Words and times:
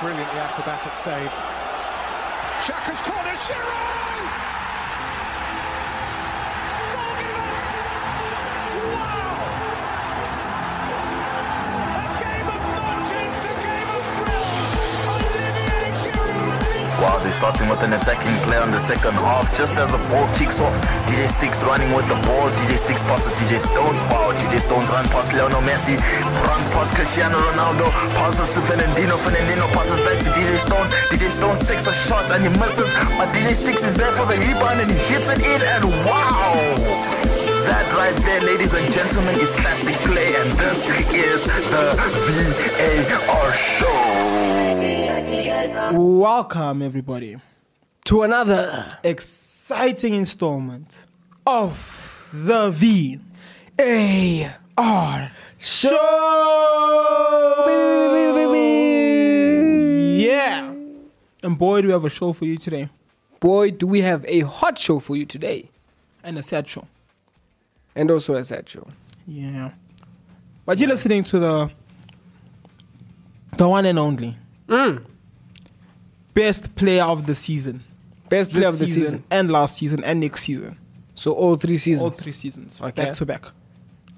Brilliantly 0.00 0.40
acrobatic 0.40 0.92
save. 1.02 1.30
Xhaka's 2.64 3.00
corner, 3.00 3.32
Giroud! 3.46 4.05
They're 17.26 17.34
starting 17.34 17.68
with 17.68 17.82
an 17.82 17.92
attacking 17.92 18.38
play 18.46 18.56
on 18.56 18.70
the 18.70 18.78
second 18.78 19.18
half. 19.18 19.50
Just 19.50 19.74
as 19.74 19.90
the 19.90 19.98
ball 20.14 20.30
kicks 20.38 20.60
off, 20.60 20.70
DJ 21.10 21.26
Sticks 21.26 21.64
running 21.64 21.90
with 21.90 22.06
the 22.06 22.14
ball. 22.22 22.46
DJ 22.62 22.78
Sticks 22.78 23.02
passes 23.02 23.32
DJ 23.32 23.58
Stones. 23.58 23.98
Wow, 24.14 24.30
DJ 24.30 24.60
Stones 24.60 24.88
run 24.90 25.04
past 25.10 25.32
Lionel 25.34 25.60
Messi, 25.66 25.98
runs 26.46 26.68
past 26.70 26.94
Cristiano 26.94 27.34
Ronaldo, 27.34 27.90
passes 28.14 28.54
to 28.54 28.60
Fernandinho. 28.60 29.18
Fernandinho 29.18 29.66
passes 29.74 29.98
back 30.06 30.22
to 30.22 30.30
DJ 30.38 30.54
Stones. 30.56 30.92
DJ 31.10 31.28
Stones 31.28 31.66
takes 31.66 31.88
a 31.88 31.92
shot 31.92 32.30
and 32.30 32.44
he 32.46 32.50
misses, 32.62 32.86
but 33.18 33.34
DJ 33.34 33.56
Sticks 33.56 33.82
is 33.82 33.96
there 33.96 34.12
for 34.12 34.24
the 34.26 34.38
rebound 34.38 34.78
and 34.78 34.90
he 34.92 34.96
hits 35.10 35.28
it 35.28 35.42
in. 35.42 35.60
And 35.66 35.84
wow! 36.06 36.95
That 37.66 37.86
right 37.96 38.14
there, 38.24 38.40
ladies 38.42 38.74
and 38.74 38.92
gentlemen, 38.92 39.34
is 39.40 39.50
classic 39.54 39.96
play, 39.96 40.36
and 40.36 40.50
this 40.52 40.86
is 41.12 41.46
the 41.46 41.96
VAR 43.26 43.52
show. 43.52 43.90
Welcome, 45.98 46.82
everybody, 46.82 47.38
to 48.04 48.22
another 48.22 48.98
exciting 49.02 50.14
installment 50.14 50.94
of 51.44 52.28
the 52.32 52.70
V 52.70 53.18
A 53.80 54.52
R 54.78 55.32
show. 55.58 55.90
Yeah. 60.16 60.72
And 61.42 61.58
boy, 61.58 61.82
do 61.82 61.88
we 61.88 61.92
have 61.92 62.04
a 62.04 62.10
show 62.10 62.32
for 62.32 62.44
you 62.44 62.58
today, 62.58 62.90
Boy, 63.40 63.72
do 63.72 63.86
we 63.88 64.02
have 64.02 64.24
a 64.26 64.40
hot 64.40 64.78
show 64.78 65.00
for 65.00 65.16
you 65.16 65.26
today, 65.26 65.70
and 66.22 66.38
a 66.38 66.44
sad 66.44 66.68
show. 66.68 66.86
And 67.96 68.10
also 68.10 68.40
show. 68.66 68.86
Yeah. 69.26 69.72
But 70.64 70.78
you're 70.78 70.88
listening 70.88 71.24
to 71.24 71.38
the 71.40 71.70
the 73.56 73.68
one 73.68 73.86
and 73.86 73.98
only 73.98 74.36
Mm. 74.68 75.04
best 76.34 76.74
player 76.74 77.04
of 77.04 77.26
the 77.26 77.34
season. 77.34 77.82
Best 78.28 78.50
player 78.50 78.70
This 78.72 78.74
of 78.74 78.78
the 78.80 78.86
season. 78.86 79.24
and 79.30 79.50
last 79.50 79.78
season 79.78 80.02
and 80.04 80.20
next 80.20 80.42
season. 80.42 80.76
So 81.14 81.32
all 81.32 81.56
three 81.56 81.78
seasons. 81.78 82.02
All 82.02 82.10
three 82.10 82.32
seasons. 82.32 82.80
Okay. 82.80 83.04
Back 83.06 83.14
to 83.14 83.26
back. 83.26 83.44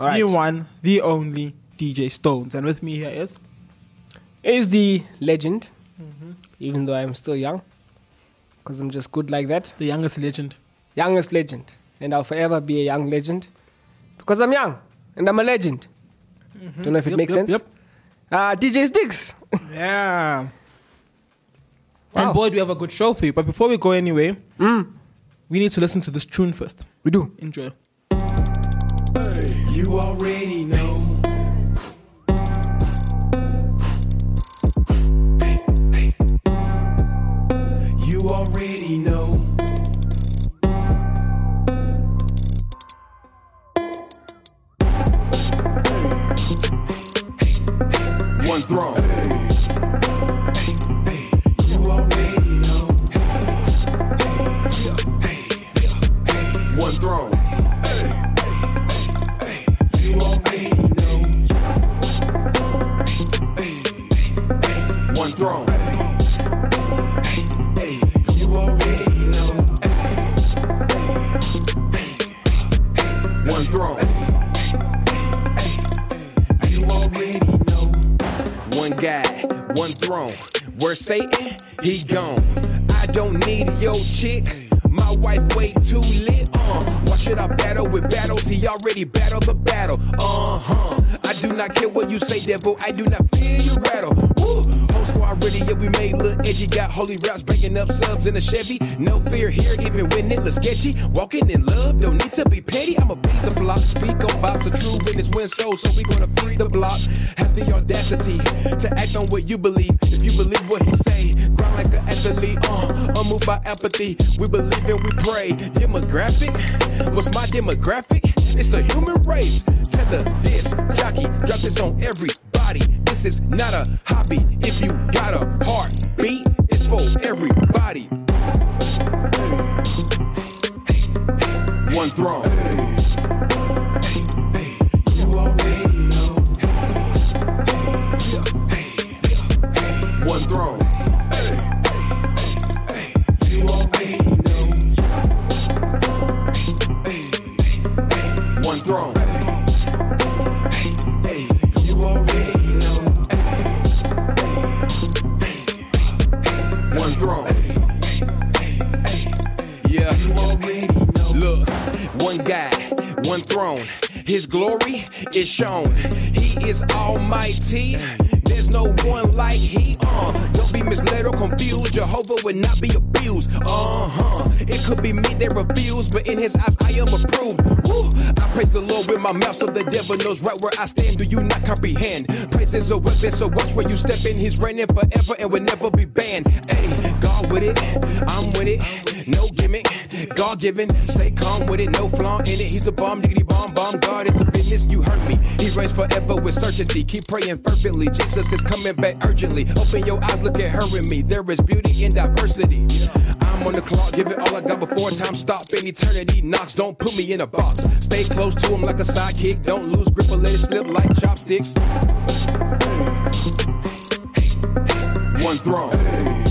All 0.01 0.07
right. 0.07 0.17
The 0.27 0.33
one, 0.33 0.67
the 0.83 1.01
only 1.03 1.55
DJ 1.79 2.09
Stones. 2.11 2.55
And 2.55 2.67
with 2.67 2.83
me 2.83 2.97
here 2.97 3.11
is 3.11 3.39
Is 4.43 4.69
the 4.69 5.03
legend, 5.21 5.69
Mm-hmm. 6.01 6.31
even 6.61 6.87
though 6.87 6.95
I'm 6.95 7.15
still 7.15 7.37
young, 7.37 7.61
because 8.59 8.81
I'm 8.81 8.91
just 8.91 9.11
good 9.13 9.31
like 9.31 9.49
that. 9.49 9.75
the 9.79 9.85
youngest 9.87 10.17
legend. 10.19 10.57
Youngest 10.95 11.33
legend, 11.33 11.73
and 12.01 12.15
I'll 12.15 12.25
forever 12.25 12.61
be 12.61 12.81
a 12.81 12.85
young 12.85 13.11
legend 13.11 13.49
because 14.29 14.41
I'm 14.43 14.53
young 14.53 14.79
and 15.17 15.27
I'm 15.27 15.39
a 15.39 15.43
legend. 15.43 15.87
Don't 16.83 16.93
know 16.93 16.99
if 16.99 17.07
it 17.07 17.11
Yep, 17.11 17.17
makes 17.19 17.35
yep, 17.35 17.39
sense. 17.49 17.51
yep. 17.51 17.67
Uh, 18.31 18.55
DJ 18.57 18.87
Sticks. 18.87 19.35
Yeah. 19.73 20.49
Wow. 22.13 22.25
And 22.25 22.35
boy, 22.35 22.49
do 22.51 22.55
we 22.55 22.59
have 22.59 22.69
a 22.71 22.75
good 22.75 22.93
show 22.93 23.15
for 23.15 23.25
you. 23.27 23.33
But 23.33 23.47
before 23.47 23.69
we 23.69 23.79
go 23.79 23.93
anyway, 23.93 24.37
Mm. 24.59 24.93
we 25.49 25.59
need 25.61 25.73
to 25.73 25.81
listen 25.81 26.01
to 26.03 26.11
this 26.11 26.27
tune 26.27 26.53
first. 26.53 26.83
We 27.05 27.11
do. 27.11 27.33
Enjoy. 27.39 27.71
You 29.71 29.85
already 29.99 30.65
know. 30.65 31.08
Throne. 48.69 49.28
Satan, 81.09 81.57
he 81.83 82.01
gone. 82.01 82.37
I 82.91 83.07
don't 83.07 83.43
need 83.47 83.71
your 83.81 83.95
chick. 83.95 84.45
My 84.91 85.13
wife 85.13 85.57
way 85.57 85.69
too 85.69 86.01
lit. 86.01 86.51
Uh, 86.53 86.85
why 87.07 87.17
should 87.17 87.39
I 87.39 87.47
battle 87.47 87.91
with 87.91 88.11
battles? 88.11 88.45
He 88.45 88.63
already 88.67 89.05
battled 89.05 89.45
the 89.45 89.55
battle. 89.55 89.97
Uh 90.21 90.59
huh. 90.63 91.19
I 91.25 91.33
do 91.41 91.57
not 91.57 91.75
care 91.75 91.89
what 91.89 92.11
you 92.11 92.19
say, 92.19 92.41
devil. 92.41 92.77
I 92.83 92.91
do 92.91 93.05
not 93.05 93.25
fear 93.31 93.59
you 93.59 93.75
rattle. 93.77 94.28
Ready, 95.43 95.59
yeah, 95.59 95.75
we 95.75 95.89
made 95.91 96.15
look 96.23 96.41
edgy. 96.41 96.67
Got 96.67 96.91
holy 96.91 97.17
raps 97.27 97.43
breaking 97.43 97.79
up 97.79 97.91
subs 97.91 98.27
in 98.27 98.37
a 98.37 98.41
Chevy. 98.41 98.79
No 98.99 99.21
fear 99.31 99.51
here, 99.51 99.75
even 99.81 100.09
when 100.11 100.31
it 100.33 100.43
looks 100.43 100.57
sketchy. 100.57 100.99
Walking 101.15 101.49
in 101.51 101.65
love, 101.65 102.01
don't 102.01 102.19
need 102.19 102.33
to 102.33 102.49
be 102.49 102.61
petty. 102.61 102.99
I'ma 102.99 103.15
beat 103.15 103.41
the 103.43 103.55
block, 103.61 103.85
speak 103.85 104.19
about 104.35 104.63
the 104.65 104.71
true 104.71 104.99
witness 105.07 105.31
win 105.35 105.47
soul. 105.47 105.77
So 105.77 105.91
we 105.97 106.03
gonna 106.03 106.27
free 106.39 106.57
the 106.57 106.69
block. 106.69 107.01
Have 107.39 107.55
the 107.55 107.73
audacity 107.75 108.39
to 108.39 108.89
act 108.99 109.17
on 109.17 109.27
what 109.29 109.49
you 109.49 109.59
believe. 109.59 109.97
If 110.03 110.25
you 110.25 110.33
believe 110.37 110.65
what 110.69 110.83
he 110.83 110.91
say, 111.07 111.33
grind 111.55 111.77
like 111.77 111.95
an 111.95 112.09
athlete. 112.09 112.59
Uh, 112.69 113.15
unmoved 113.23 113.47
by 113.47 113.57
apathy. 113.67 114.17
We 114.39 114.47
believe 114.51 114.85
and 114.91 115.01
we 115.05 115.11
pray. 115.23 115.53
Demographic, 115.79 116.55
what's 117.15 117.29
my 117.35 117.47
demographic? 117.55 118.21
It's 118.59 118.69
the 118.69 118.83
human 118.83 119.23
race. 119.23 119.63
Tether 119.63 120.19
this, 120.43 120.75
jockey, 120.99 121.25
drop 121.47 121.61
this 121.63 121.81
on 121.81 121.95
everybody. 122.03 122.48
This 123.21 123.35
is 123.35 123.41
not 123.41 123.75
a 123.75 123.85
hobby. 124.07 124.47
If 124.61 124.81
you 124.81 124.91
got 125.11 125.35
a 125.35 125.65
heartbeat, 125.65 126.49
it's 126.69 126.87
for 126.87 127.01
everybody. 127.27 128.05
One 131.97 132.11
throne. 132.11 132.48
Shown. 165.59 165.93
He 166.35 166.55
is 166.71 166.85
almighty. 166.95 167.97
There's 168.45 168.71
no 168.71 168.93
one 169.03 169.33
like 169.33 169.59
he. 169.59 169.97
Uh, 170.07 170.47
don't 170.53 170.73
be 170.73 170.85
misled 170.85 171.27
or 171.27 171.33
confused. 171.33 171.95
Jehovah 171.95 172.37
would 172.45 172.55
not 172.55 172.81
be 172.81 172.91
abused. 172.95 173.51
Uh 173.53 174.09
huh. 174.09 174.51
It 174.61 174.85
could 174.85 175.03
be 175.03 175.13
me 175.13 175.35
that 175.35 175.55
refused, 175.57 176.13
but 176.13 176.29
in 176.31 176.39
his 176.39 176.55
eyes 176.57 176.77
I 176.85 176.93
am 176.93 177.09
approved. 177.09 177.89
Woo. 177.89 178.28
I 178.59 178.63
praise 178.63 178.73
the 178.73 178.81
Lord 178.81 179.07
with 179.07 179.21
my 179.21 179.31
mouth, 179.31 179.55
so 179.55 179.67
the 179.67 179.85
devil 179.85 180.19
knows 180.19 180.41
right 180.43 180.59
where 180.59 180.73
I 180.81 180.87
stand. 180.87 181.19
Do 181.19 181.31
you 181.31 181.45
not 181.45 181.63
comprehend? 181.63 182.27
Praise 182.51 182.75
is 182.75 182.91
a 182.91 182.99
weapon, 182.99 183.31
so 183.31 183.47
watch 183.47 183.71
where 183.73 183.89
you 183.89 183.97
step 183.97 184.19
in. 184.27 184.35
He's 184.35 184.59
reigning 184.59 184.89
forever 184.89 185.39
and 185.39 185.53
will 185.53 185.63
never 185.63 185.93
be 185.93 186.07
banned. 186.11 186.51
Hey, 186.67 186.91
God 187.23 187.53
with 187.53 187.63
it, 187.63 187.79
I'm 188.27 188.47
with 188.59 188.67
it. 188.67 188.83
No 189.31 189.47
gimmick, 189.55 189.87
God 190.35 190.59
given. 190.59 190.91
Stay 190.91 191.31
calm 191.31 191.67
with 191.71 191.79
it, 191.79 191.91
no 191.91 192.09
flaw 192.09 192.41
in 192.51 192.59
it. 192.59 192.67
He's 192.67 192.89
a 192.89 192.91
bomb, 192.91 193.21
diggity 193.23 193.45
bomb, 193.45 193.71
bomb. 193.79 193.99
God 193.99 194.27
is 194.27 194.41
a 194.41 194.45
business, 194.45 194.91
you 194.91 195.03
heard 195.03 195.23
me. 195.29 195.39
He 195.63 195.71
reigns 195.71 195.93
forever 195.93 196.35
with 196.43 196.59
certainty. 196.59 197.05
Keep 197.05 197.31
praying 197.31 197.63
fervently. 197.63 198.11
Jesus 198.11 198.51
is 198.51 198.63
coming 198.63 198.97
back 198.97 199.23
urgently. 199.23 199.71
Open 199.79 200.03
your 200.03 200.19
eyes, 200.25 200.43
look 200.43 200.59
at 200.59 200.75
her 200.75 200.83
and 200.99 201.07
me. 201.07 201.23
There 201.23 201.49
is 201.49 201.63
beauty 201.63 202.03
in 202.03 202.11
diversity. 202.11 202.89
On 203.67 203.75
the 203.75 203.83
clock, 203.83 204.13
give 204.13 204.27
it 204.29 204.39
all 204.39 204.57
I 204.57 204.61
got 204.61 204.81
before 204.81 205.11
time 205.11 205.35
stop. 205.35 205.63
And 205.77 205.87
eternity 205.87 206.43
knocks, 206.43 206.75
don't 206.75 206.99
put 206.99 207.15
me 207.17 207.33
in 207.33 207.41
a 207.41 207.47
box. 207.47 207.89
Stay 208.01 208.25
close 208.25 208.55
to 208.55 208.75
him 208.75 208.83
like 208.83 208.99
a 208.99 209.05
sidekick. 209.05 209.65
Don't 209.65 209.93
lose 209.93 210.09
grip 210.09 210.31
or 210.31 210.37
let 210.37 210.55
it 210.55 210.61
slip 210.61 210.87
like 210.87 211.15
chopsticks. 211.21 211.75
one 215.45 215.59
throne. 215.59 216.48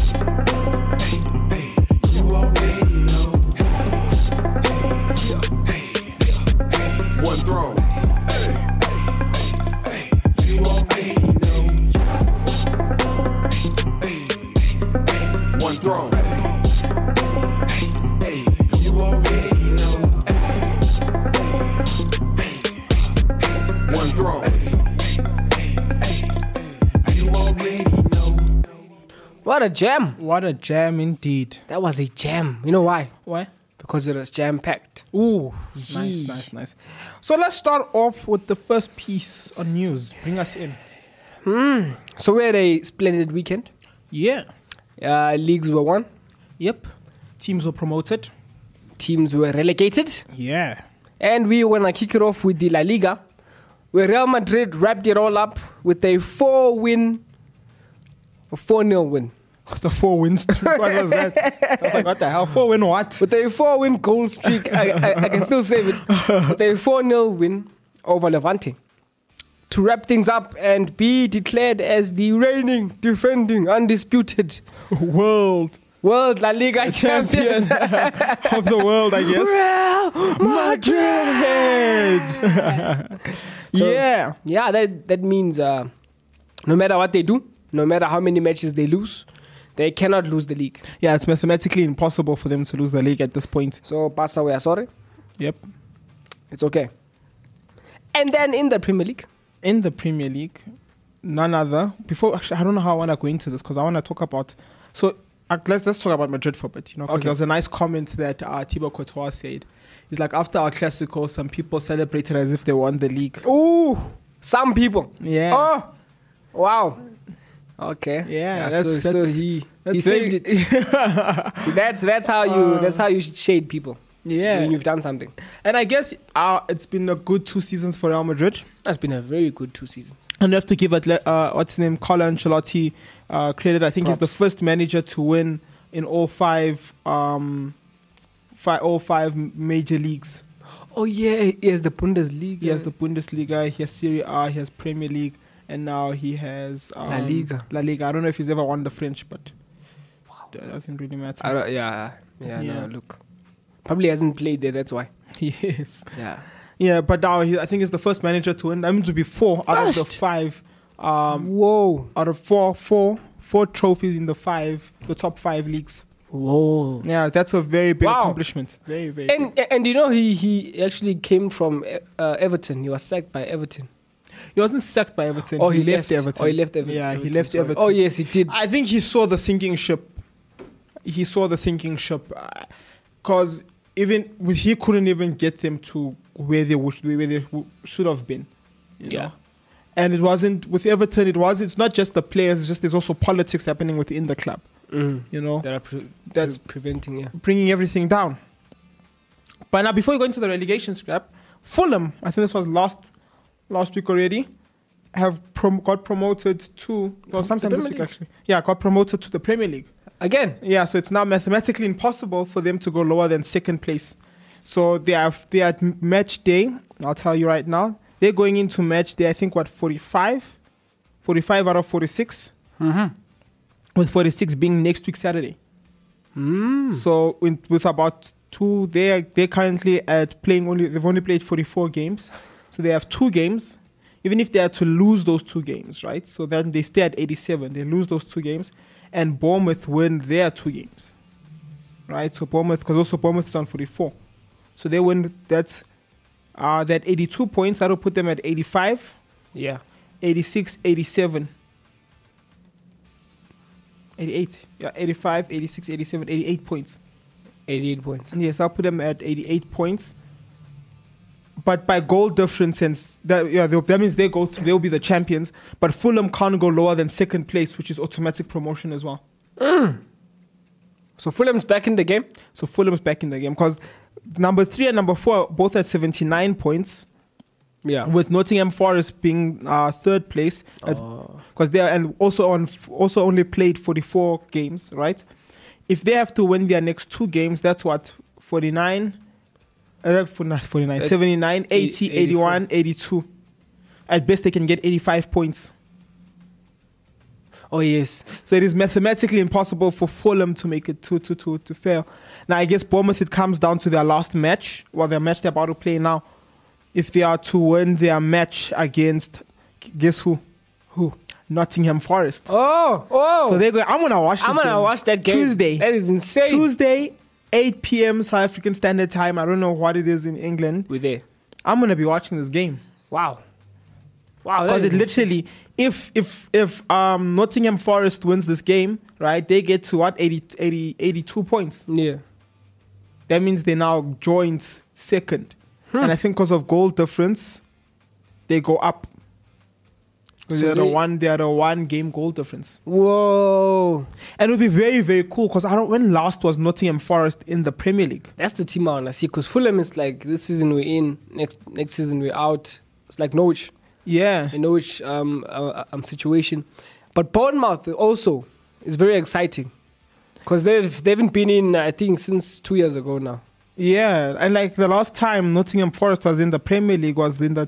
What 29.57 29.65
a 29.65 29.69
jam. 29.71 30.15
What 30.19 30.43
a 30.43 30.53
jam 30.53 30.99
indeed. 30.99 31.57
That 31.67 31.81
was 31.81 31.99
a 31.99 32.05
jam. 32.05 32.61
You 32.63 32.71
know 32.71 32.83
why? 32.83 33.09
Why? 33.25 33.47
Because 33.79 34.07
it 34.07 34.15
was 34.15 34.29
jam 34.29 34.59
packed. 34.59 35.03
Ooh, 35.15 35.51
nice, 35.75 35.95
Yee. 35.95 36.27
nice, 36.27 36.53
nice. 36.53 36.75
So 37.21 37.33
let's 37.35 37.55
start 37.57 37.89
off 37.93 38.27
with 38.27 38.45
the 38.45 38.55
first 38.55 38.95
piece 38.95 39.51
on 39.57 39.73
news. 39.73 40.13
Bring 40.21 40.37
us 40.37 40.55
in. 40.55 40.75
So 42.19 42.35
we 42.35 42.43
had 42.43 42.53
a 42.53 42.83
splendid 42.83 43.31
weekend. 43.31 43.71
Yeah. 44.11 44.43
Uh, 45.01 45.33
leagues 45.39 45.71
were 45.71 45.81
won. 45.81 46.05
Yep. 46.59 46.85
Teams 47.39 47.65
were 47.65 47.71
promoted. 47.71 48.29
Teams 48.99 49.33
were 49.33 49.51
relegated. 49.53 50.21
Yeah. 50.35 50.81
And 51.19 51.47
we 51.47 51.63
want 51.63 51.83
to 51.85 51.93
kick 51.93 52.13
it 52.13 52.21
off 52.21 52.43
with 52.43 52.59
the 52.59 52.69
La 52.69 52.81
Liga, 52.81 53.19
where 53.89 54.07
Real 54.07 54.27
Madrid 54.27 54.75
wrapped 54.75 55.07
it 55.07 55.17
all 55.17 55.35
up 55.35 55.57
with 55.81 56.05
a 56.05 56.19
four 56.19 56.77
win, 56.79 57.25
a 58.51 58.55
4 58.55 58.83
0 58.83 59.01
win. 59.01 59.31
The 59.81 59.89
four 59.89 60.19
wins. 60.19 60.45
what 60.61 60.79
was 60.79 61.09
that? 61.09 61.37
I 61.81 61.85
was 61.85 61.93
like, 61.93 62.05
what 62.05 62.19
the 62.19 62.29
hell? 62.29 62.45
Four 62.45 62.69
win 62.69 62.85
what? 62.85 63.19
With 63.19 63.33
a 63.33 63.49
four 63.49 63.79
win 63.79 63.97
goal 63.97 64.27
streak, 64.27 64.71
I, 64.73 64.89
I, 64.91 65.23
I 65.23 65.29
can 65.29 65.43
still 65.43 65.61
save 65.63 65.87
it. 65.89 65.99
With 66.07 66.61
a 66.61 66.75
4 66.77 67.03
0 67.03 67.27
win 67.27 67.69
over 68.05 68.29
Levante. 68.29 68.75
To 69.71 69.81
wrap 69.81 70.05
things 70.05 70.29
up 70.29 70.55
and 70.57 70.95
be 70.95 71.27
declared 71.27 71.81
as 71.81 72.13
the 72.13 72.31
reigning, 72.31 72.89
defending, 73.01 73.67
undisputed 73.67 74.61
World 75.01 75.77
World 76.01 76.39
La 76.39 76.51
Liga 76.51 76.89
champions. 76.91 77.63
of 77.63 78.63
the 78.65 78.77
world, 78.81 79.13
I 79.13 79.23
guess. 79.23 79.45
Real 79.45 80.37
Madrid. 80.47 82.23
So- 83.73 83.91
yeah. 83.91 84.33
Yeah, 84.45 84.71
that 84.71 85.07
that 85.09 85.21
means 85.21 85.59
uh, 85.59 85.87
no 86.65 86.75
matter 86.75 86.97
what 86.97 87.11
they 87.11 87.23
do, 87.23 87.43
no 87.73 87.85
matter 87.85 88.05
how 88.05 88.19
many 88.21 88.39
matches 88.39 88.73
they 88.73 88.87
lose, 88.87 89.25
they 89.77 89.91
cannot 89.91 90.27
lose 90.27 90.47
the 90.47 90.55
league. 90.55 90.79
Yeah, 90.99 91.15
it's 91.15 91.27
mathematically 91.27 91.83
impossible 91.83 92.35
for 92.35 92.49
them 92.49 92.65
to 92.65 92.77
lose 92.77 92.91
the 92.91 93.01
league 93.01 93.21
at 93.21 93.33
this 93.33 93.45
point. 93.45 93.79
So 93.83 94.09
Barca, 94.09 94.43
we 94.43 94.51
are 94.51 94.59
sorry. 94.59 94.87
Yep. 95.39 95.55
It's 96.51 96.63
okay. 96.63 96.89
And 98.15 98.29
then 98.29 98.53
in 98.53 98.69
the 98.69 98.79
Premier 98.79 99.05
League, 99.05 99.25
In 99.61 99.81
the 99.81 99.91
Premier 99.91 100.29
League, 100.29 100.59
none 101.23 101.53
other. 101.53 101.93
Before, 102.05 102.35
actually, 102.35 102.57
I 102.57 102.63
don't 102.63 102.75
know 102.75 102.81
how 102.81 102.91
I 102.91 102.95
want 102.95 103.11
to 103.11 103.17
go 103.17 103.27
into 103.27 103.49
this 103.49 103.61
because 103.61 103.77
I 103.77 103.83
want 103.83 103.95
to 103.95 104.01
talk 104.01 104.21
about. 104.21 104.55
So 104.93 105.15
uh, 105.49 105.57
let's 105.67 105.85
let's 105.85 105.99
talk 105.99 106.13
about 106.13 106.29
Madrid 106.29 106.55
for 106.57 106.67
a 106.67 106.69
bit. 106.69 106.93
You 106.93 106.99
know, 106.99 107.05
because 107.05 107.17
Okay. 107.17 107.23
there 107.23 107.31
was 107.31 107.41
a 107.41 107.45
nice 107.45 107.67
comment 107.67 108.09
that 108.17 108.41
uh, 108.43 108.65
Thibaut 108.65 108.93
Courtois 108.93 109.29
said. 109.31 109.65
He's 110.09 110.19
like, 110.19 110.33
after 110.33 110.57
our 110.59 110.71
Classico, 110.71 111.29
some 111.29 111.49
people 111.49 111.79
celebrated 111.81 112.37
as 112.37 112.53
if 112.53 112.63
they 112.63 112.71
won 112.73 112.97
the 112.97 113.09
league. 113.09 113.39
ooh, 113.45 113.97
some 114.41 114.73
people. 114.73 115.11
Yeah. 115.19 115.51
Oh, 115.53 115.93
wow. 116.53 116.97
Okay. 117.79 118.25
Yeah, 118.27 118.69
so, 118.69 118.83
that's- 118.83 119.03
so 119.03 119.11
that's- 119.13 119.33
he 119.33 119.59
he 119.59 119.65
That's 119.83 120.03
saved 120.03 120.33
it. 120.33 120.47
See, 121.61 121.71
that's 121.71 122.01
that's 122.01 122.27
how 122.27 122.43
you 122.43 122.79
that's 122.79 122.97
how 122.97 123.07
you 123.07 123.21
shade 123.21 123.69
people 123.69 123.97
Yeah. 124.25 124.59
when 124.59 124.71
you've 124.71 124.83
done 124.83 125.01
something. 125.01 125.31
And 125.63 125.77
I 125.77 125.83
guess 125.85 126.13
uh, 126.35 126.59
it's 126.69 126.85
been 126.85 127.07
a 127.09 127.15
good 127.15 127.45
two 127.45 127.61
seasons 127.61 127.95
for 127.95 128.09
Real 128.09 128.23
Madrid. 128.23 128.59
That's 128.83 128.97
been 128.97 129.13
a 129.13 129.21
very 129.21 129.51
good 129.51 129.73
two 129.73 129.85
seasons. 129.85 130.19
And 130.39 130.51
we 130.51 130.55
have 130.55 130.65
to 130.67 130.75
give 130.75 130.93
it, 130.93 131.07
uh, 131.07 131.51
what's 131.53 131.73
his 131.73 131.79
name, 131.79 131.97
Carlo 131.97 132.29
Ancelotti 132.29 132.93
uh, 133.29 133.53
credit. 133.53 133.81
I 133.83 133.89
think 133.89 134.07
he's 134.07 134.17
the 134.19 134.27
first 134.27 134.61
manager 134.61 135.01
to 135.01 135.21
win 135.21 135.59
in 135.91 136.03
all 136.03 136.27
five, 136.27 136.93
um, 137.05 137.73
fi- 138.55 138.77
all 138.77 138.99
five 138.99 139.35
major 139.35 139.97
leagues. 139.97 140.43
Oh 140.95 141.05
yeah, 141.05 141.51
he 141.61 141.67
has 141.69 141.81
the 141.83 141.91
Bundesliga. 141.91 142.61
He 142.61 142.67
has 142.69 142.83
the 142.83 142.91
Bundesliga, 142.91 143.69
he 143.69 143.83
has 143.83 143.91
Serie 143.91 144.21
A, 144.25 144.49
he 144.49 144.59
has 144.59 144.69
Premier 144.69 145.07
League, 145.09 145.35
and 145.69 145.85
now 145.85 146.11
he 146.11 146.35
has 146.37 146.91
um, 146.95 147.09
La 147.09 147.17
Liga. 147.17 147.65
La 147.71 147.79
Liga. 147.81 148.05
I 148.05 148.11
don't 148.11 148.21
know 148.23 148.29
if 148.29 148.37
he's 148.37 148.49
ever 148.49 148.63
won 148.63 148.83
the 148.83 148.89
French, 148.89 149.27
but 149.29 149.51
that 150.51 150.69
doesn't 150.71 150.97
really 150.97 151.15
matter. 151.17 151.41
Yeah, 151.45 151.65
yeah, 151.67 152.11
Yeah. 152.39 152.61
No, 152.61 152.85
look, 152.87 153.19
probably 153.83 154.09
hasn't 154.09 154.37
played 154.37 154.61
there. 154.61 154.71
That's 154.71 154.91
why. 154.91 155.09
yes. 155.39 156.03
Yeah. 156.17 156.39
Yeah, 156.79 157.01
but 157.01 157.21
now 157.21 157.41
he, 157.41 157.57
I 157.57 157.65
think 157.65 157.79
he's 157.81 157.91
the 157.91 157.97
first 157.97 158.21
manager 158.23 158.53
to 158.53 158.67
win. 158.67 158.85
I 158.85 158.91
mean, 158.91 159.01
to 159.03 159.13
be 159.13 159.23
four 159.23 159.63
out 159.67 159.87
of 159.89 159.95
the 159.95 160.05
five. 160.05 160.61
Um, 160.99 161.47
Whoa. 161.47 162.09
out 162.15 162.27
of 162.27 162.39
four, 162.39 162.73
four, 162.75 163.19
four 163.39 163.65
trophies 163.65 164.15
in 164.15 164.25
the 164.27 164.35
five, 164.35 164.91
the 165.07 165.15
top 165.15 165.37
five 165.39 165.67
leagues. 165.67 166.05
Whoa. 166.29 167.01
Yeah, 167.03 167.29
that's 167.29 167.53
a 167.53 167.61
very 167.61 167.93
big 167.93 168.05
Wow. 168.07 168.19
accomplishment. 168.21 168.77
Very, 168.85 169.09
very. 169.09 169.27
big. 169.27 169.39
And 169.41 169.59
and 169.71 169.87
you 169.87 169.93
know 169.93 170.09
he 170.09 170.33
he 170.35 170.83
actually 170.83 171.15
came 171.15 171.49
from 171.49 171.83
uh, 172.19 172.35
Everton. 172.39 172.83
He 172.83 172.89
was 172.89 173.01
sacked 173.03 173.31
by 173.31 173.43
Everton. 173.43 173.89
He 174.55 174.61
wasn't 174.61 174.83
sacked 174.83 175.15
by 175.15 175.27
Everton. 175.27 175.59
Oh, 175.61 175.69
he, 175.69 175.83
left, 175.83 176.11
Everton. 176.11 176.41
Oh, 176.41 176.45
he 176.45 176.53
left 176.53 176.75
Everton. 176.75 176.95
Yeah, 176.95 177.13
he 177.15 177.29
left 177.29 177.49
sorry. 177.51 177.63
Everton. 177.63 177.83
Oh 177.83 177.89
yes, 177.89 178.15
he 178.15 178.23
did. 178.23 178.49
I 178.51 178.67
think 178.67 178.87
he 178.87 178.99
saw 178.99 179.25
the 179.25 179.37
sinking 179.37 179.75
ship. 179.75 180.09
He 181.03 181.23
saw 181.23 181.47
the 181.47 181.57
sinking 181.57 181.97
ship, 181.97 182.31
because 183.21 183.63
even 183.95 184.29
he 184.53 184.75
couldn't 184.75 185.07
even 185.07 185.35
get 185.35 185.59
them 185.59 185.79
to 185.79 186.15
where 186.33 186.63
they 186.65 186.75
would, 186.75 186.95
where 187.03 187.27
they 187.27 187.45
should 187.85 188.05
have 188.05 188.27
been. 188.27 188.45
you 188.99 189.09
Yeah. 189.11 189.21
know. 189.27 189.31
And 189.95 190.13
it 190.13 190.21
wasn't 190.21 190.67
with 190.67 190.85
Everton. 190.85 191.27
It 191.27 191.37
was. 191.37 191.59
It's 191.61 191.77
not 191.77 191.93
just 191.93 192.13
the 192.13 192.21
players. 192.21 192.59
It's 192.59 192.67
just 192.67 192.81
there's 192.81 192.93
also 192.93 193.13
politics 193.15 193.65
happening 193.65 193.97
within 193.97 194.27
the 194.27 194.35
club. 194.35 194.59
Mm. 194.91 195.23
You 195.31 195.41
know. 195.41 195.59
That 195.61 195.73
are 195.73 195.79
pre- 195.79 196.07
That's- 196.33 196.57
pre- 196.57 196.67
preventing. 196.73 197.19
Yeah. 197.21 197.29
bringing 197.33 197.71
everything 197.71 198.07
down. 198.07 198.37
But 199.71 199.81
now, 199.83 199.91
before 199.91 200.13
we 200.13 200.19
go 200.19 200.25
into 200.25 200.39
the 200.39 200.47
relegation 200.47 200.93
scrap, 200.95 201.33
Fulham, 201.63 202.13
I 202.21 202.31
think 202.31 202.43
this 202.43 202.53
was 202.53 202.67
last 202.67 202.97
last 203.69 203.95
week 203.95 204.09
already, 204.09 204.47
have 205.13 205.39
prom- 205.53 205.79
got 205.81 206.03
promoted 206.05 206.67
to, 206.77 207.15
well, 207.29 207.43
sometime 207.43 207.71
this 207.71 207.83
week 207.83 207.93
League. 207.93 208.01
actually. 208.01 208.27
Yeah, 208.45 208.61
got 208.61 208.79
promoted 208.79 209.21
to 209.21 209.29
the 209.31 209.39
Premier 209.39 209.67
League. 209.67 209.87
Again. 210.19 210.55
Yeah, 210.61 210.85
so 210.85 210.97
it's 210.97 211.11
now 211.11 211.23
mathematically 211.25 211.85
impossible 211.85 212.45
for 212.45 212.61
them 212.61 212.79
to 212.79 212.91
go 212.91 213.01
lower 213.01 213.27
than 213.27 213.43
second 213.43 213.81
place. 213.81 214.15
So 214.63 214.97
they 214.97 215.13
are 215.13 215.33
they 215.51 215.61
are 215.61 215.69
at 215.69 215.81
match 216.01 216.43
day. 216.43 216.71
I'll 217.03 217.15
tell 217.15 217.35
you 217.35 217.47
right 217.47 217.65
now. 217.67 217.97
They're 218.19 218.31
going 218.31 218.57
into 218.57 218.81
match 218.81 219.15
day. 219.15 219.29
I 219.29 219.33
think 219.33 219.55
what 219.55 219.69
45, 219.69 220.43
45 221.21 221.67
out 221.67 221.75
of 221.77 221.85
46, 221.85 222.51
Mm-hmm. 222.81 223.07
with 223.95 224.09
46 224.09 224.55
being 224.55 224.81
next 224.83 225.05
week 225.07 225.15
Saturday. 225.15 225.57
Mm. 226.35 226.93
So 226.93 227.37
in, 227.41 227.59
with 227.69 227.85
about 227.85 228.31
two, 228.51 228.87
they 228.87 229.21
they're 229.33 229.47
currently 229.47 230.07
at 230.07 230.41
playing 230.43 230.67
only. 230.67 230.87
They've 230.87 231.05
only 231.05 231.21
played 231.21 231.41
44 231.43 231.89
games, 231.89 232.31
so 232.77 232.83
they 232.83 232.89
have 232.89 233.09
two 233.09 233.31
games. 233.31 233.79
Even 234.23 234.39
if 234.39 234.51
they 234.51 234.59
are 234.59 234.69
to 234.69 234.85
lose 234.85 235.23
those 235.25 235.41
two 235.41 235.63
games, 235.63 236.03
right? 236.03 236.27
So 236.27 236.45
then 236.45 236.71
they 236.71 236.83
stay 236.83 237.01
at 237.01 237.15
87. 237.17 237.73
They 237.73 237.83
lose 237.83 238.05
those 238.07 238.23
two 238.23 238.41
games, 238.41 238.71
and 239.11 239.39
Bournemouth 239.39 239.87
win 239.87 240.19
their 240.19 240.51
two 240.51 240.69
games, 240.71 241.13
right? 242.07 242.35
So 242.35 242.45
Bournemouth, 242.45 242.79
because 242.81 242.97
also 242.97 243.17
Bournemouth 243.17 243.47
is 243.47 243.55
on 243.55 243.65
44, 243.65 244.13
so 244.75 244.89
they 244.89 244.99
win 244.99 245.33
that. 245.47 245.81
Uh, 246.53 246.83
that 246.83 247.03
82 247.05 247.45
points, 247.47 247.79
that'll 247.79 247.95
put 247.97 248.15
them 248.15 248.27
at 248.27 248.41
85, 248.43 249.13
Yeah. 249.53 249.77
86, 250.23 250.79
87. 250.83 251.47
88. 254.17 254.65
Yeah, 254.79 254.91
85, 254.95 255.51
86, 255.51 255.89
87, 255.89 256.29
88 256.29 256.65
points. 256.65 256.99
88 257.67 258.01
points. 258.03 258.33
Yes, 258.35 258.59
I'll 258.59 258.69
put 258.69 258.83
them 258.83 258.99
at 259.01 259.21
88 259.21 259.69
points. 259.71 260.15
But 261.67 261.85
by 261.85 261.99
goal 261.99 262.29
difference, 262.29 262.77
since 262.77 263.19
that 263.25 263.51
yeah, 263.51 263.67
that 263.67 263.99
means 263.99 264.15
they 264.15 264.29
go 264.29 264.45
through, 264.45 264.63
they'll 264.63 264.79
be 264.79 264.87
the 264.87 265.01
champions. 265.01 265.51
But 265.81 265.93
Fulham 265.93 266.29
can't 266.29 266.57
go 266.61 266.67
lower 266.67 266.95
than 266.95 267.09
second 267.09 267.49
place, 267.49 267.77
which 267.77 267.91
is 267.91 267.99
automatic 267.99 268.47
promotion 268.47 268.93
as 268.93 269.03
well. 269.03 269.21
So 271.17 271.29
Fulham's 271.29 271.65
back 271.65 271.85
in 271.87 271.97
the 271.97 272.05
game. 272.05 272.23
So 272.53 272.67
Fulham's 272.67 273.01
back 273.01 273.21
in 273.21 273.31
the 273.31 273.39
game 273.39 273.51
because 273.51 273.79
number 274.37 274.63
three 274.63 274.87
and 274.87 274.95
number 274.95 275.13
four 275.13 275.35
are 275.35 275.47
both 275.49 275.75
at 275.75 275.85
79 275.87 276.55
points, 276.55 277.05
Yeah. 277.83 278.05
with 278.05 278.29
Nottingham 278.31 278.71
Forest 278.71 279.19
being 279.21 279.61
uh, 279.65 279.91
third 279.91 280.29
place 280.29 280.63
because 280.79 280.99
Oh. 281.01 281.65
they 281.65 281.81
are 281.81 281.89
and 281.89 282.15
also 282.19 282.49
on 282.49 282.69
also 282.89 283.25
only 283.25 283.43
played 283.43 283.77
44 283.77 284.39
games, 284.51 284.89
right? 284.93 285.21
If 285.89 286.03
they 286.05 286.13
have 286.13 286.33
to 286.35 286.45
win 286.45 286.67
their 286.67 286.81
next 286.81 287.09
two 287.11 287.27
games, 287.27 287.59
that's 287.59 287.83
what 287.83 288.13
49, 288.39 289.13
uh, 290.03 290.25
49, 290.25 290.59
49 290.59 290.99
That's 290.99 291.09
79, 291.09 291.67
80, 291.69 292.05
80, 292.05 292.17
81, 292.17 292.67
82. 292.69 293.23
At 294.09 294.25
best, 294.25 294.43
they 294.43 294.51
can 294.51 294.65
get 294.65 294.79
85 294.83 295.31
points. 295.31 295.73
Oh 297.71 297.79
yes. 297.79 298.23
So 298.45 298.55
it 298.55 298.63
is 298.63 298.73
mathematically 298.73 299.39
impossible 299.39 299.91
for 299.91 300.07
Fulham 300.07 300.53
to 300.55 300.67
make 300.67 300.87
it 300.87 301.01
to 301.03 301.19
to 301.19 301.35
to 301.35 301.57
to 301.57 301.75
fail. 301.75 302.07
Now 302.47 302.57
I 302.57 302.65
guess 302.65 302.83
Bournemouth 302.83 303.21
it 303.21 303.29
comes 303.29 303.59
down 303.59 303.79
to 303.79 303.89
their 303.89 304.05
last 304.05 304.33
match, 304.33 304.85
well 304.93 305.07
their 305.09 305.19
match 305.19 305.41
they're 305.41 305.49
about 305.49 305.65
to 305.65 305.75
play 305.75 305.99
now. 305.99 306.23
If 306.93 307.11
they 307.11 307.23
are 307.23 307.37
to 307.37 307.57
win 307.57 307.95
their 307.95 308.21
match 308.21 308.71
against 308.75 309.43
guess 309.97 310.21
who? 310.21 310.39
Who? 310.91 311.13
Nottingham 311.49 311.99
Forest. 311.99 312.47
Oh, 312.49 313.05
oh. 313.09 313.49
So 313.51 313.57
they 313.57 313.71
go. 313.71 313.81
I'm 313.81 314.01
gonna 314.01 314.21
watch. 314.21 314.39
This 314.39 314.49
I'm 314.49 314.55
gonna 314.55 314.81
watch 314.81 315.03
that 315.03 315.23
game 315.23 315.35
Tuesday. 315.35 315.77
That 315.77 315.93
is 315.93 316.09
insane. 316.09 316.51
Tuesday, 316.51 317.13
8 317.53 317.81
p.m. 317.81 318.23
South 318.23 318.49
African 318.49 318.73
Standard 318.73 319.09
Time. 319.11 319.37
I 319.37 319.45
don't 319.45 319.59
know 319.59 319.71
what 319.71 319.95
it 319.97 320.07
is 320.07 320.25
in 320.25 320.35
England. 320.37 320.85
We're 320.89 320.99
there. 320.99 321.21
I'm 321.65 321.79
gonna 321.79 321.95
be 321.95 322.05
watching 322.05 322.37
this 322.37 322.49
game 322.49 322.79
Wow. 323.09 323.39
Wow. 324.43 324.63
because 324.63 324.83
it 324.83 324.93
literally, 324.93 325.45
if 325.77 326.11
if 326.15 326.49
if 326.53 326.89
um 326.91 327.35
Nottingham 327.35 327.77
Forest 327.77 328.23
wins 328.25 328.45
this 328.45 328.61
game, 328.61 328.99
right, 329.19 329.45
they 329.47 329.61
get 329.61 329.83
to 329.83 329.97
what 329.97 330.15
80, 330.17 330.43
80 330.59 330.95
82 330.99 331.43
points. 331.43 331.83
Yeah. 331.87 332.17
That 333.27 333.41
means 333.41 333.63
they 333.63 333.75
now 333.75 334.15
joined 334.21 334.65
second, 334.95 335.53
Hmm. 335.91 335.97
and 335.97 336.11
I 336.11 336.15
think 336.15 336.35
because 336.35 336.51
of 336.51 336.67
goal 336.67 336.89
difference, 336.89 337.61
they 338.47 338.61
go 338.61 338.77
up. 338.77 339.05
So 340.49 340.55
they're 340.55 340.75
the 340.75 340.85
one, 340.85 341.17
they're 341.19 341.37
the 341.37 341.49
one 341.49 341.85
game 341.87 342.09
goal 342.11 342.31
difference. 342.31 342.79
Whoa. 342.85 344.05
And 344.39 344.49
it 344.49 344.53
would 344.53 344.59
be 344.59 344.67
very, 344.67 345.01
very 345.01 345.23
cool 345.23 345.47
because 345.47 345.65
I 345.65 345.75
don't. 345.75 345.89
When 345.89 346.13
last 346.13 346.43
was 346.43 346.57
Nottingham 346.57 346.99
Forest 346.99 347.43
in 347.47 347.63
the 347.63 347.71
Premier 347.71 348.07
League? 348.07 348.29
That's 348.37 348.53
the 348.53 348.65
team 348.65 348.87
I 348.87 348.91
wanna 348.93 349.13
see 349.13 349.27
because 349.27 349.45
Fulham 349.47 349.79
is 349.79 349.97
like 349.97 350.23
this 350.23 350.43
season 350.43 350.73
we're 350.73 350.85
in, 350.85 351.17
next 351.31 351.57
next 351.67 351.93
season 351.93 352.19
we're 352.19 352.33
out. 352.35 352.79
It's 353.07 353.19
like 353.19 353.33
Norwich, 353.33 353.71
Yeah, 354.05 354.49
a 354.53 354.57
Norwich 354.57 355.01
um, 355.01 355.45
uh, 355.49 355.83
um 355.91 356.03
situation. 356.03 356.63
But 357.13 357.31
Bournemouth 357.33 357.87
also 357.89 358.45
is 358.85 358.95
very 358.95 359.15
exciting 359.15 359.71
because 360.39 360.63
they've 360.63 361.03
they 361.03 361.11
haven't 361.11 361.33
been 361.33 361.49
in 361.49 361.75
I 361.75 361.91
think 361.91 362.19
since 362.19 362.59
two 362.59 362.75
years 362.75 362.95
ago 362.95 363.17
now. 363.17 363.41
yeah. 363.75 364.35
And 364.39 364.53
like 364.53 364.75
the 364.75 364.87
last 364.87 365.13
time 365.13 365.53
Nottingham 365.53 365.91
Forest 365.91 366.23
was 366.25 366.39
in 366.39 366.51
the 366.51 366.59
Premier 366.59 366.97
League 366.97 367.17
was 367.17 367.41
in 367.41 367.53
the 367.55 367.67